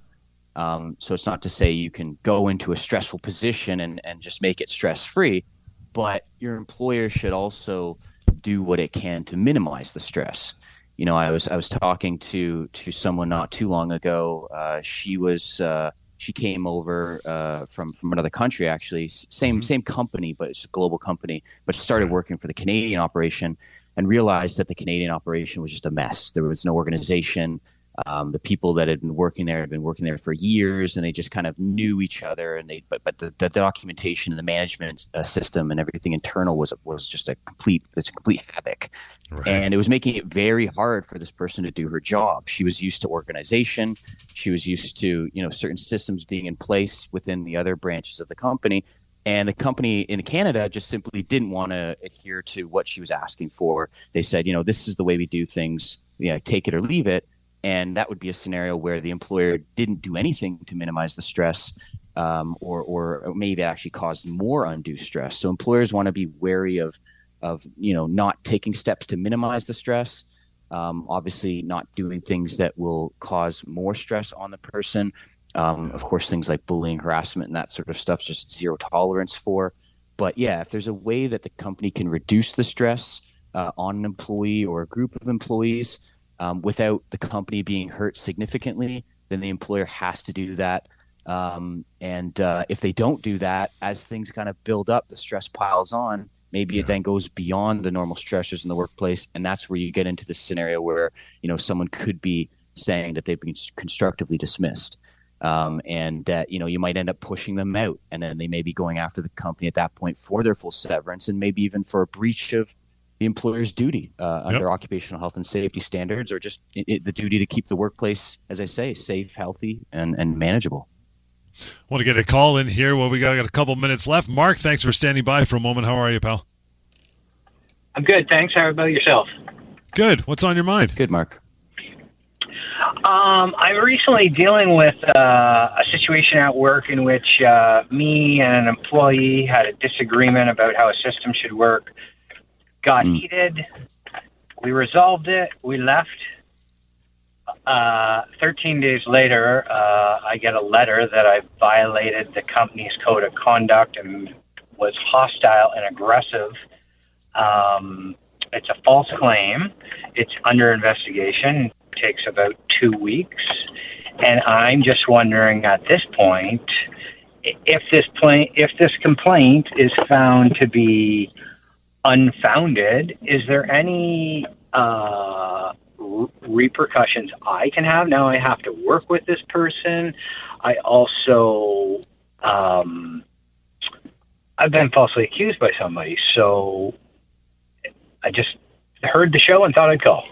Um, 0.57 0.97
so 0.99 1.13
it's 1.13 1.27
not 1.27 1.43
to 1.43 1.51
say 1.51 1.71
you 1.71 1.91
can 1.91 2.17
go 2.23 2.49
into 2.49 2.73
a 2.73 2.77
stressful 2.79 3.19
position 3.19 3.81
and, 3.81 4.01
and 4.05 4.23
just 4.23 4.41
make 4.41 4.63
it 4.63 4.71
stress 4.71 5.05
free, 5.05 5.45
but 5.93 6.25
your 6.41 6.57
employer 6.57 7.11
should 7.11 7.35
also 7.35 7.99
do 8.41 8.63
what 8.63 8.81
it 8.81 8.93
can 8.93 9.23
to 9.25 9.37
minimize 9.37 9.93
the 9.93 10.01
stress. 10.01 10.55
You 10.97 11.05
know, 11.05 11.17
I 11.17 11.31
was 11.31 11.49
I 11.49 11.57
was 11.57 11.69
talking 11.69 12.19
to 12.19 12.69
to 12.69 12.91
someone 12.91 13.29
not 13.29 13.51
too 13.51 13.69
long 13.69 13.93
ago. 13.93 14.49
Uh, 14.53 14.81
she 14.83 15.17
was 15.17 15.61
uh, 15.61 15.91
she 16.17 16.33
came 16.33 16.67
over 16.67 17.21
uh, 17.25 17.67
from 17.67 17.93
from 17.93 18.13
another 18.13 18.31
country 18.31 18.69
actually, 18.69 19.09
same 19.09 19.57
mm-hmm. 19.57 19.63
same 19.63 19.83
company, 19.83 20.33
but 20.33 20.49
it's 20.49 20.65
a 20.65 20.69
global 20.69 20.99
company. 20.99 21.43
But 21.67 21.75
started 21.75 22.11
working 22.11 22.39
for 22.39 22.47
the 22.47 22.55
Canadian 22.55 23.01
operation 23.01 23.57
and 23.97 24.09
realized 24.09 24.59
that 24.59 24.69
the 24.69 24.75
Canadian 24.75 25.11
operation 25.11 25.63
was 25.63 25.71
just 25.71 25.87
a 25.87 25.91
mess. 25.91 26.33
There 26.33 26.45
was 26.45 26.65
no 26.65 26.75
organization. 26.75 27.61
Um, 28.05 28.33
the 28.33 28.39
people 28.39 28.75
that 28.75 28.89
had 28.89 29.01
been 29.01 29.15
working 29.15 29.47
there 29.47 29.61
had 29.61 29.71
been 29.71 29.83
working 29.83 30.05
there 30.05 30.19
for 30.19 30.33
years, 30.33 30.97
and 30.97 31.05
they 31.05 31.13
just 31.13 31.31
kind 31.31 31.47
of 31.47 31.59
knew 31.59 32.01
each 32.01 32.23
other. 32.23 32.57
And 32.57 32.69
they, 32.69 32.85
but 32.89 33.03
but 33.05 33.19
the, 33.19 33.33
the 33.39 33.49
documentation 33.49 34.33
and 34.33 34.39
the 34.39 34.43
management 34.43 35.09
uh, 35.15 35.23
system 35.23 35.71
and 35.71 35.81
everything 35.81 36.13
internal 36.13 36.59
was 36.59 36.73
was 36.85 37.09
just 37.09 37.29
a 37.29 37.37
complete 37.47 37.83
it's 37.97 38.09
a 38.09 38.13
complete 38.13 38.43
havoc, 38.53 38.91
right. 39.31 39.47
and 39.47 39.73
it 39.73 39.77
was 39.77 39.89
making 39.89 40.17
it 40.17 40.27
very 40.27 40.67
hard 40.67 41.07
for 41.07 41.19
this 41.19 41.31
person 41.31 41.65
to 41.65 41.71
do 41.71 41.89
her 41.89 42.01
job. 42.01 42.49
She 42.49 42.65
was 42.65 42.83
used 42.83 43.03
to 43.03 43.09
organization, 43.09 43.95
she 44.35 44.51
was 44.51 44.67
used 44.67 44.99
to 45.01 45.31
you 45.33 45.43
know 45.43 45.51
certain 45.51 45.79
systems 45.79 46.25
being 46.25 46.47
in 46.47 46.57
place 46.57 47.09
within 47.13 47.45
the 47.45 47.57
other 47.57 47.77
branches 47.77 48.21
of 48.21 48.29
the 48.29 48.35
company, 48.35 48.85
and 49.25 49.49
the 49.49 49.53
company 49.53 50.03
in 50.03 50.23
Canada 50.23 50.69
just 50.69 50.89
simply 50.89 51.23
didn't 51.23 51.51
want 51.51 51.73
to 51.73 51.97
adhere 52.05 52.43
to 52.43 52.69
what 52.69 52.87
she 52.87 53.01
was 53.01 53.11
asking 53.11 53.51
for. 53.51 53.91
They 54.13 54.23
said, 54.23 54.47
you 54.47 54.53
know, 54.53 54.63
this 54.63 54.87
is 54.87 54.97
the 54.97 55.05
way 55.05 55.17
we 55.17 55.27
do 55.27 55.45
things. 55.45 56.11
You 56.19 56.33
know, 56.33 56.39
take 56.39 56.69
it 56.69 56.75
or 56.75 56.81
leave 56.81 57.07
it 57.07 57.27
and 57.67 57.97
that 57.97 58.09
would 58.09 58.21
be 58.21 58.29
a 58.29 58.33
scenario 58.33 58.77
where 58.77 59.01
the 59.01 59.11
employer 59.11 59.59
didn't 59.75 60.01
do 60.01 60.17
anything 60.17 60.61
to 60.67 60.77
minimize 60.77 61.17
the 61.17 61.23
stress 61.23 61.73
um, 62.15 62.57
or, 62.61 62.81
or 62.81 63.35
maybe 63.35 63.61
actually 63.61 63.91
caused 63.91 64.25
more 64.25 64.67
undue 64.67 64.97
stress. 64.97 65.37
So 65.37 65.51
employers 65.51 65.93
want 65.93 66.07
to 66.07 66.13
be 66.13 66.27
wary 66.39 66.79
of 66.79 66.97
of 67.43 67.67
you 67.77 67.93
know 67.93 68.07
not 68.07 68.43
taking 68.45 68.73
steps 68.73 69.07
to 69.07 69.17
minimize 69.17 69.67
the 69.67 69.75
stress 69.75 70.25
um, 70.71 71.07
obviously 71.09 71.61
not 71.63 71.87
doing 71.97 72.21
things 72.21 72.57
that 72.57 72.79
will 72.79 73.13
cause 73.19 73.63
more 73.67 73.95
stress 73.95 74.33
on 74.33 74.53
the 74.53 74.59
person. 74.59 75.13
Um, 75.57 75.91
of 75.91 76.05
course 76.05 76.31
things 76.31 76.49
like 76.49 76.65
bullying 76.67 77.01
harassment 77.01 77.49
and 77.49 77.57
that 77.57 77.71
sort 77.71 77.89
of 77.89 77.99
stuff 77.99 78.21
just 78.21 78.49
zero 78.49 78.77
tolerance 78.77 79.35
for. 79.35 79.73
But 80.17 80.39
yeah 80.39 80.61
if 80.61 80.69
there's 80.69 80.87
a 80.87 80.95
way 80.95 81.27
that 81.27 81.43
the 81.43 81.51
company 81.51 81.91
can 81.91 82.09
reduce 82.09 82.53
the 82.53 82.65
stress 82.65 83.23
uh, 83.55 83.73
on 83.77 83.97
an 83.97 84.05
employee 84.05 84.65
or 84.65 84.83
a 84.83 84.87
group 84.87 85.17
of 85.21 85.27
employees 85.27 85.99
um, 86.39 86.63
without 86.63 87.03
the 87.11 87.19
company 87.19 87.63
being 87.63 87.89
hurt 87.89 88.17
significantly, 88.17 89.05
then 89.29 89.41
the 89.41 89.49
employer 89.49 89.85
has 89.85 90.23
to 90.25 90.33
do 90.33 90.57
that. 90.57 90.89
Um, 91.27 91.85
and 92.01 92.41
uh, 92.41 92.65
if 92.69 92.81
they 92.81 92.93
don't 92.93 93.21
do 93.23 93.39
that, 93.39 93.73
as 93.83 94.05
things 94.05 94.31
kind 94.31 94.49
of 94.49 94.63
build 94.65 94.91
up, 94.91 95.09
the 95.09 95.17
stress 95.17 95.49
piles 95.49 95.93
on. 95.93 96.31
Maybe 96.53 96.77
yeah. 96.77 96.81
it 96.81 96.87
then 96.87 97.03
goes 97.03 97.29
beyond 97.29 97.85
the 97.85 97.91
normal 97.91 98.17
stressors 98.17 98.65
in 98.65 98.69
the 98.69 98.77
workplace, 98.77 99.29
and 99.35 99.45
that's 99.45 99.69
where 99.69 99.79
you 99.79 99.91
get 99.91 100.07
into 100.07 100.25
the 100.25 100.35
scenario 100.35 100.81
where 100.81 101.11
you 101.43 101.49
know 101.49 101.57
someone 101.57 101.89
could 101.89 102.21
be 102.21 102.49
saying 102.75 103.15
that 103.15 103.25
they've 103.25 103.41
been 103.41 103.55
constructively 103.75 104.39
dismissed, 104.39 104.97
um, 105.41 105.81
and 105.85 106.25
that 106.27 106.51
you 106.51 106.61
know 106.61 106.67
you 106.67 106.79
might 106.79 106.97
end 106.97 107.11
up 107.11 107.19
pushing 107.19 107.57
them 107.57 107.75
out, 107.75 107.99
and 108.13 108.23
then 108.23 108.39
they 108.39 108.47
may 108.47 108.63
be 108.63 108.73
going 108.73 108.97
after 108.97 109.21
the 109.21 109.29
company 109.31 109.67
at 109.67 109.75
that 109.75 109.95
point 109.97 110.17
for 110.17 110.45
their 110.45 110.55
full 110.55 110.71
severance, 110.71 111.29
and 111.29 111.39
maybe 111.41 111.63
even 111.63 111.83
for 111.83 112.03
a 112.03 112.07
breach 112.07 112.53
of 112.53 112.75
the 113.19 113.27
employer's 113.27 113.73
duty 113.73 114.13
uh, 114.19 114.43
yep. 114.45 114.55
under 114.55 114.71
occupational 114.71 115.21
health 115.21 115.37
and 115.37 115.47
safety 115.47 115.81
standards, 115.81 116.31
or 116.31 116.39
just 116.39 116.61
it, 116.75 116.85
it, 116.87 117.05
the 117.05 117.13
duty 117.13 117.39
to 117.39 117.47
keep 117.47 117.67
the 117.67 117.77
workplace, 117.77 118.39
as 118.51 118.61
I 118.61 118.67
say, 118.67 118.95
safe, 118.95 119.35
healthy, 119.35 119.81
and, 119.93 120.15
and 120.19 120.39
manageable. 120.39 120.89
I 121.59 121.73
Want 121.89 122.01
to 122.01 122.05
get 122.05 122.19
a 122.19 122.25
call 122.25 122.59
in 122.59 122.67
here? 122.67 122.95
Well, 122.95 123.09
we 123.09 123.19
got, 123.19 123.35
got 123.37 123.47
a 123.47 123.51
couple 123.51 123.75
minutes 123.77 124.07
left. 124.07 124.29
Mark, 124.29 124.59
thanks 124.59 124.83
for 124.83 124.93
standing 124.93 125.25
by 125.25 125.45
for 125.45 125.57
a 125.57 125.61
moment. 125.61 125.87
How 125.87 125.95
are 125.95 126.11
you, 126.11 126.21
pal? 126.21 126.47
I'm 127.95 128.05
good, 128.05 128.29
thanks. 128.29 128.53
How 128.55 128.69
about 128.69 128.87
yourself? 128.87 129.29
Good. 129.93 130.27
What's 130.27 130.45
on 130.45 130.55
your 130.55 130.65
mind? 130.65 130.95
Good, 130.95 131.11
Mark. 131.11 131.41
Um, 133.05 133.55
I'm 133.59 133.83
recently 133.83 134.29
dealing 134.29 134.77
with 134.77 134.97
uh, 135.17 135.19
a 135.19 135.83
situation 135.91 136.39
at 136.39 136.55
work 136.55 136.91
in 136.91 137.05
which 137.05 137.27
uh, 137.41 137.85
me 137.91 138.41
and 138.41 138.55
an 138.55 138.69
employee 138.69 139.47
had 139.47 139.65
a 139.65 139.73
disagreement 139.75 140.51
about 140.51 140.77
how 140.77 140.91
a 140.91 140.95
system 140.95 141.33
should 141.41 141.55
work 141.55 141.95
got 142.87 143.05
mm. 143.05 143.21
heated. 143.21 143.67
We 144.63 144.71
resolved 144.71 145.29
it. 145.29 145.51
We 145.63 145.77
left. 145.77 146.09
Uh, 147.67 148.23
13 148.41 148.81
days 148.81 149.03
later, 149.07 149.67
uh, 149.71 150.21
I 150.25 150.39
get 150.41 150.55
a 150.55 150.61
letter 150.61 151.09
that 151.11 151.27
I 151.27 151.41
violated 151.59 152.33
the 152.35 152.43
company's 152.43 152.93
code 153.05 153.25
of 153.25 153.35
conduct 153.35 153.97
and 153.97 154.35
was 154.79 154.95
hostile 155.11 155.73
and 155.77 155.85
aggressive. 155.91 156.53
Um, 157.35 158.15
it's 158.53 158.69
a 158.69 158.81
false 158.85 159.09
claim. 159.19 159.73
It's 160.15 160.33
under 160.45 160.73
investigation. 160.73 161.67
It 161.67 162.01
takes 162.01 162.23
about 162.29 162.55
two 162.81 162.93
weeks. 162.99 163.43
And 164.21 164.41
I'm 164.47 164.83
just 164.83 165.09
wondering 165.09 165.65
at 165.65 165.83
this 165.89 166.03
point 166.17 166.63
if 167.43 167.83
this 167.91 168.05
pla- 168.21 168.51
if 168.55 168.71
this 168.79 168.93
complaint 169.05 169.69
is 169.77 169.93
found 170.09 170.57
to 170.61 170.67
be 170.67 171.33
unfounded, 172.07 173.19
is 173.23 173.43
there 173.49 173.71
any 173.71 174.47
uh, 174.73 175.73
repercussions 176.43 177.31
I 177.47 177.71
can 177.71 177.85
have? 177.85 178.09
Now 178.09 178.29
I 178.29 178.39
have 178.39 178.59
to 178.61 178.73
work 178.87 179.11
with 179.11 179.27
this 179.27 179.41
person. 179.49 180.15
I 180.61 180.77
also, 180.85 182.01
um, 182.43 183.25
I've 184.57 184.71
been 184.71 184.91
falsely 184.91 185.25
accused 185.25 185.59
by 185.59 185.71
somebody, 185.79 186.17
so 186.35 186.95
I 188.23 188.31
just 188.31 188.57
heard 189.03 189.33
the 189.33 189.41
show 189.41 189.65
and 189.65 189.75
thought 189.75 189.91
I'd 189.91 190.03
call. 190.03 190.25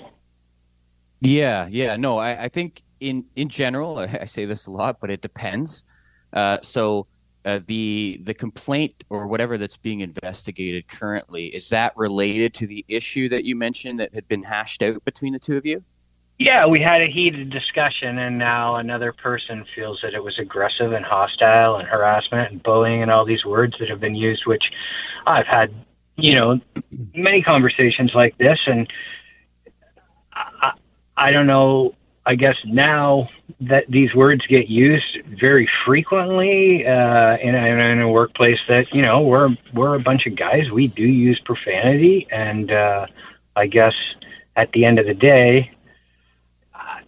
Yeah, 1.20 1.68
yeah, 1.70 1.96
no, 1.96 2.18
I, 2.18 2.44
I 2.44 2.48
think 2.48 2.82
in 3.00 3.26
in 3.34 3.48
general, 3.48 3.98
I 3.98 4.26
say 4.26 4.44
this 4.44 4.66
a 4.66 4.70
lot, 4.70 5.00
but 5.00 5.10
it 5.10 5.20
depends. 5.20 5.84
Uh, 6.32 6.58
so 6.62 7.06
uh, 7.44 7.60
the 7.66 8.18
the 8.22 8.34
complaint 8.34 9.04
or 9.10 9.26
whatever 9.26 9.58
that's 9.58 9.76
being 9.76 10.00
investigated 10.00 10.88
currently 10.88 11.46
is 11.46 11.68
that 11.68 11.96
related 11.96 12.54
to 12.54 12.66
the 12.66 12.84
issue 12.88 13.28
that 13.28 13.44
you 13.44 13.54
mentioned 13.54 14.00
that 14.00 14.14
had 14.14 14.26
been 14.28 14.42
hashed 14.42 14.82
out 14.82 15.04
between 15.04 15.32
the 15.32 15.38
two 15.38 15.56
of 15.56 15.66
you? 15.66 15.82
Yeah, 16.38 16.66
we 16.66 16.80
had 16.80 17.00
a 17.00 17.06
heated 17.06 17.50
discussion, 17.50 18.18
and 18.18 18.38
now 18.38 18.76
another 18.76 19.12
person 19.12 19.64
feels 19.74 20.00
that 20.02 20.14
it 20.14 20.24
was 20.24 20.36
aggressive 20.38 20.92
and 20.92 21.04
hostile 21.04 21.76
and 21.76 21.86
harassment 21.86 22.50
and 22.50 22.62
bullying 22.62 23.02
and 23.02 23.10
all 23.10 23.24
these 23.24 23.44
words 23.44 23.74
that 23.78 23.88
have 23.88 24.00
been 24.00 24.16
used, 24.16 24.44
which 24.44 24.64
I've 25.26 25.46
had, 25.46 25.72
you 26.16 26.34
know, 26.34 26.60
many 27.14 27.40
conversations 27.42 28.12
like 28.14 28.36
this, 28.38 28.58
and 28.66 28.92
I, 30.32 30.72
I 31.16 31.30
don't 31.30 31.46
know 31.46 31.94
I 32.26 32.36
guess 32.36 32.56
now 32.64 33.28
that 33.60 33.84
these 33.88 34.14
words 34.14 34.46
get 34.46 34.68
used 34.68 35.18
very 35.38 35.68
frequently 35.84 36.86
uh, 36.86 37.36
in, 37.36 37.54
a, 37.54 37.92
in 37.92 38.00
a 38.00 38.08
workplace 38.08 38.58
that 38.68 38.86
you 38.92 39.02
know 39.02 39.20
we're 39.20 39.50
we're 39.74 39.94
a 39.94 40.00
bunch 40.00 40.26
of 40.26 40.36
guys. 40.36 40.70
We 40.70 40.86
do 40.86 41.06
use 41.06 41.40
profanity, 41.44 42.26
and 42.30 42.70
uh, 42.70 43.06
I 43.56 43.66
guess 43.66 43.92
at 44.56 44.72
the 44.72 44.86
end 44.86 44.98
of 44.98 45.06
the 45.06 45.14
day, 45.14 45.70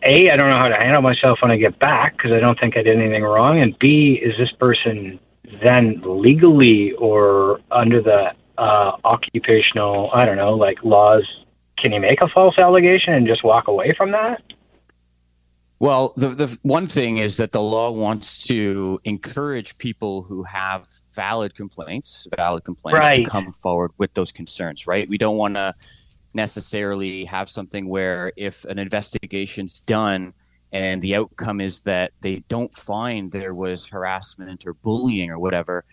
a 0.07 0.31
I 0.31 0.37
don't 0.37 0.51
know 0.51 0.59
how 0.59 0.69
to 0.69 0.77
handle 0.77 1.01
myself 1.01 1.39
when 1.41 1.51
I 1.51 1.57
get 1.57 1.79
back 1.79 2.17
because 2.17 2.33
I 2.33 2.41
don't 2.41 2.61
think 2.61 2.77
I 2.77 2.83
did 2.83 2.99
anything 2.99 3.23
wrong, 3.23 3.61
and 3.61 3.79
b 3.79 4.21
is 4.23 4.35
this 4.39 4.53
person 4.53 5.19
then 5.63 6.03
legally 6.05 6.93
or 6.93 7.61
under 7.71 8.03
the 8.03 8.33
uh, 8.59 8.93
occupational 9.05 10.11
I 10.13 10.25
don't 10.27 10.37
know 10.37 10.55
like 10.55 10.83
laws 10.83 11.25
can 11.79 11.93
you 11.93 12.01
make 12.01 12.21
a 12.21 12.29
false 12.29 12.59
allegation 12.59 13.15
and 13.15 13.27
just 13.27 13.45
walk 13.45 13.69
away 13.69 13.95
from 13.97 14.13
that? 14.13 14.43
Well, 15.79 16.15
the 16.17 16.29
the 16.29 16.59
one 16.63 16.87
thing 16.87 17.19
is 17.19 17.37
that 17.37 17.53
the 17.53 17.61
law 17.61 17.91
wants 17.91 18.39
to 18.49 18.99
encourage 19.05 19.77
people 19.77 20.23
who 20.23 20.43
have 20.45 20.89
valid 21.11 21.55
complaints, 21.55 22.27
valid 22.35 22.65
complaints, 22.65 22.99
right. 22.99 23.25
to 23.25 23.31
come 23.31 23.53
forward 23.53 23.93
with 23.99 24.15
those 24.15 24.33
concerns. 24.33 24.87
Right? 24.87 25.09
We 25.09 25.19
don't 25.19 25.37
want 25.37 25.55
to 25.55 25.75
necessarily 26.33 27.25
have 27.25 27.51
something 27.51 27.89
where 27.89 28.33
if 28.37 28.65
an 28.67 28.79
investigation's 28.79 29.81
done 29.81 30.33
and 30.73 31.01
the 31.01 31.15
outcome 31.15 31.61
is 31.61 31.83
that 31.83 32.13
they 32.21 32.43
don't 32.49 32.75
find 32.77 33.31
there 33.31 33.55
was 33.55 33.87
harassment 33.87 34.67
or 34.67 34.75
bullying 34.75 35.31
or 35.31 35.39
whatever, 35.39 35.85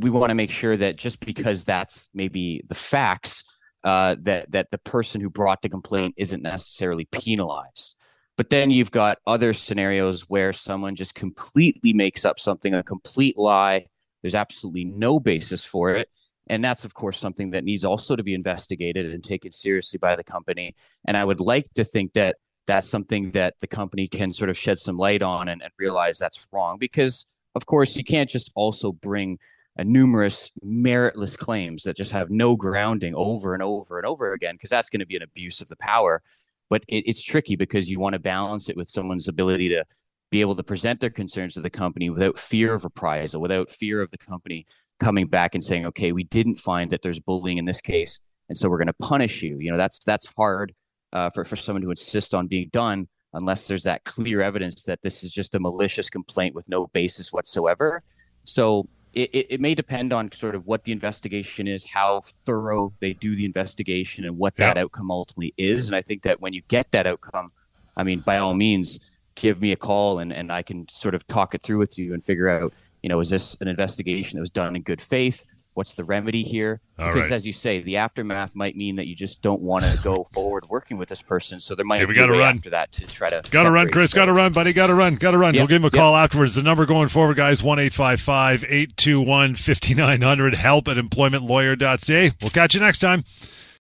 we 0.00 0.10
want 0.10 0.30
to 0.30 0.34
make 0.34 0.50
sure 0.50 0.76
that 0.76 0.96
just 0.96 1.20
because 1.20 1.64
that's 1.64 2.10
maybe 2.14 2.62
the 2.68 2.74
facts, 2.74 3.44
uh, 3.84 4.16
that 4.20 4.50
that 4.52 4.70
the 4.70 4.78
person 4.78 5.20
who 5.20 5.28
brought 5.28 5.62
the 5.62 5.68
complaint 5.68 6.14
isn't 6.16 6.42
necessarily 6.42 7.06
penalized. 7.06 7.96
But 8.42 8.50
then 8.50 8.72
you've 8.72 8.90
got 8.90 9.18
other 9.24 9.54
scenarios 9.54 10.22
where 10.22 10.52
someone 10.52 10.96
just 10.96 11.14
completely 11.14 11.92
makes 11.92 12.24
up 12.24 12.40
something, 12.40 12.74
a 12.74 12.82
complete 12.82 13.38
lie. 13.38 13.86
There's 14.20 14.34
absolutely 14.34 14.84
no 14.84 15.20
basis 15.20 15.64
for 15.64 15.90
it. 15.90 16.08
And 16.48 16.64
that's, 16.64 16.84
of 16.84 16.92
course, 16.92 17.20
something 17.20 17.52
that 17.52 17.62
needs 17.62 17.84
also 17.84 18.16
to 18.16 18.24
be 18.24 18.34
investigated 18.34 19.12
and 19.12 19.22
taken 19.22 19.52
seriously 19.52 19.98
by 19.98 20.16
the 20.16 20.24
company. 20.24 20.74
And 21.06 21.16
I 21.16 21.24
would 21.24 21.38
like 21.38 21.72
to 21.74 21.84
think 21.84 22.14
that 22.14 22.34
that's 22.66 22.88
something 22.88 23.30
that 23.30 23.60
the 23.60 23.68
company 23.68 24.08
can 24.08 24.32
sort 24.32 24.50
of 24.50 24.58
shed 24.58 24.80
some 24.80 24.96
light 24.96 25.22
on 25.22 25.46
and, 25.46 25.62
and 25.62 25.70
realize 25.78 26.18
that's 26.18 26.48
wrong. 26.50 26.78
Because, 26.80 27.26
of 27.54 27.66
course, 27.66 27.94
you 27.94 28.02
can't 28.02 28.28
just 28.28 28.50
also 28.56 28.90
bring 28.90 29.38
a 29.76 29.84
numerous 29.84 30.50
meritless 30.66 31.38
claims 31.38 31.84
that 31.84 31.96
just 31.96 32.10
have 32.10 32.28
no 32.28 32.56
grounding 32.56 33.14
over 33.14 33.54
and 33.54 33.62
over 33.62 33.98
and 33.98 34.06
over 34.06 34.32
again, 34.32 34.56
because 34.56 34.70
that's 34.70 34.90
going 34.90 34.98
to 34.98 35.06
be 35.06 35.14
an 35.14 35.22
abuse 35.22 35.60
of 35.60 35.68
the 35.68 35.76
power. 35.76 36.24
But 36.72 36.84
it, 36.88 37.04
it's 37.06 37.22
tricky 37.22 37.54
because 37.54 37.90
you 37.90 38.00
want 38.00 38.14
to 38.14 38.18
balance 38.18 38.70
it 38.70 38.78
with 38.78 38.88
someone's 38.88 39.28
ability 39.28 39.68
to 39.68 39.84
be 40.30 40.40
able 40.40 40.56
to 40.56 40.62
present 40.62 41.00
their 41.00 41.10
concerns 41.10 41.52
to 41.52 41.60
the 41.60 41.68
company 41.68 42.08
without 42.08 42.38
fear 42.38 42.72
of 42.72 42.84
reprisal, 42.84 43.42
without 43.42 43.68
fear 43.70 44.00
of 44.00 44.10
the 44.10 44.16
company 44.16 44.64
coming 44.98 45.26
back 45.26 45.54
and 45.54 45.62
saying, 45.62 45.84
"Okay, 45.84 46.12
we 46.12 46.24
didn't 46.24 46.56
find 46.56 46.88
that 46.90 47.02
there's 47.02 47.20
bullying 47.20 47.58
in 47.58 47.66
this 47.66 47.82
case, 47.82 48.18
and 48.48 48.56
so 48.56 48.70
we're 48.70 48.78
going 48.78 48.86
to 48.86 48.94
punish 48.94 49.42
you." 49.42 49.58
You 49.60 49.70
know, 49.70 49.76
that's 49.76 50.02
that's 50.02 50.32
hard 50.34 50.72
uh, 51.12 51.28
for 51.34 51.44
for 51.44 51.56
someone 51.56 51.82
to 51.82 51.90
insist 51.90 52.32
on 52.32 52.46
being 52.46 52.70
done 52.72 53.06
unless 53.34 53.68
there's 53.68 53.82
that 53.82 54.04
clear 54.04 54.40
evidence 54.40 54.84
that 54.84 55.02
this 55.02 55.22
is 55.22 55.30
just 55.30 55.54
a 55.54 55.60
malicious 55.60 56.08
complaint 56.08 56.54
with 56.54 56.66
no 56.70 56.86
basis 56.94 57.34
whatsoever. 57.34 58.00
So 58.44 58.88
it, 59.12 59.46
it, 59.50 59.60
may 59.60 59.74
depend 59.74 60.12
on 60.12 60.32
sort 60.32 60.54
of 60.54 60.66
what 60.66 60.84
the 60.84 60.92
investigation 60.92 61.68
is, 61.68 61.84
how 61.84 62.22
thorough 62.24 62.92
they 63.00 63.12
do 63.12 63.36
the 63.36 63.44
investigation, 63.44 64.24
and 64.24 64.38
what 64.38 64.56
that 64.56 64.76
outcome 64.76 65.10
ultimately 65.10 65.52
is. 65.56 65.86
And 65.86 65.96
I 65.96 66.02
think 66.02 66.22
that 66.22 66.40
when 66.40 66.52
you 66.52 66.62
get 66.68 66.90
that 66.92 67.06
outcome, 67.06 67.52
I 67.96 68.04
mean, 68.04 68.20
by 68.20 68.38
all 68.38 68.54
means, 68.54 68.98
give 69.34 69.60
me 69.60 69.72
a 69.72 69.76
call 69.76 70.18
and, 70.18 70.32
and 70.32 70.52
I 70.52 70.62
can 70.62 70.88
sort 70.88 71.14
of 71.14 71.26
talk 71.26 71.54
it 71.54 71.62
through 71.62 71.78
with 71.78 71.98
you 71.98 72.14
and 72.14 72.24
figure 72.24 72.48
out, 72.48 72.72
you 73.02 73.08
know, 73.08 73.20
is 73.20 73.30
this 73.30 73.56
an 73.60 73.68
investigation 73.68 74.36
that 74.36 74.40
was 74.40 74.50
done 74.50 74.76
in 74.76 74.82
good 74.82 75.00
faith? 75.00 75.46
What's 75.74 75.94
the 75.94 76.04
remedy 76.04 76.42
here? 76.42 76.80
Because 76.96 77.14
right. 77.24 77.32
as 77.32 77.46
you 77.46 77.52
say, 77.54 77.80
the 77.80 77.96
aftermath 77.96 78.54
might 78.54 78.76
mean 78.76 78.96
that 78.96 79.06
you 79.06 79.16
just 79.16 79.40
don't 79.40 79.62
want 79.62 79.84
to 79.84 79.98
go 80.02 80.24
forward 80.34 80.66
working 80.68 80.98
with 80.98 81.08
this 81.08 81.22
person. 81.22 81.58
So 81.60 81.74
there 81.74 81.84
might 81.86 81.96
Okay, 81.96 82.04
we 82.06 82.14
be 82.14 82.18
a 82.20 82.22
gotta 82.22 82.32
way 82.34 82.38
run. 82.40 82.56
after 82.58 82.70
that 82.70 82.92
to 82.92 83.06
try 83.06 83.30
to 83.30 83.42
Got 83.50 83.62
to 83.64 83.70
run, 83.70 83.88
Chris. 83.88 84.10
the- 84.10 84.16
Got 84.16 84.26
to 84.26 84.32
run, 84.34 84.52
buddy. 84.52 84.72
Got 84.72 84.88
to 84.88 84.94
run. 84.94 85.14
Got 85.14 85.30
to 85.30 85.38
run. 85.38 85.54
Yep, 85.54 85.60
We'll 85.62 85.66
give 85.68 85.76
him 85.76 85.84
a 85.84 85.86
yep. 85.86 85.92
call 85.94 86.14
afterwards. 86.16 86.54
The 86.54 86.62
number 86.62 86.84
going 86.84 87.08
forward, 87.08 87.36
guys, 87.36 87.62
1 87.62 87.78
821 87.78 89.54
5900. 89.54 90.54
Help 90.54 90.88
at 90.88 90.96
employmentlawyer.ca. 90.98 92.30
We'll 92.42 92.50
catch 92.50 92.74
you 92.74 92.80
next 92.80 92.98
time. 93.00 93.24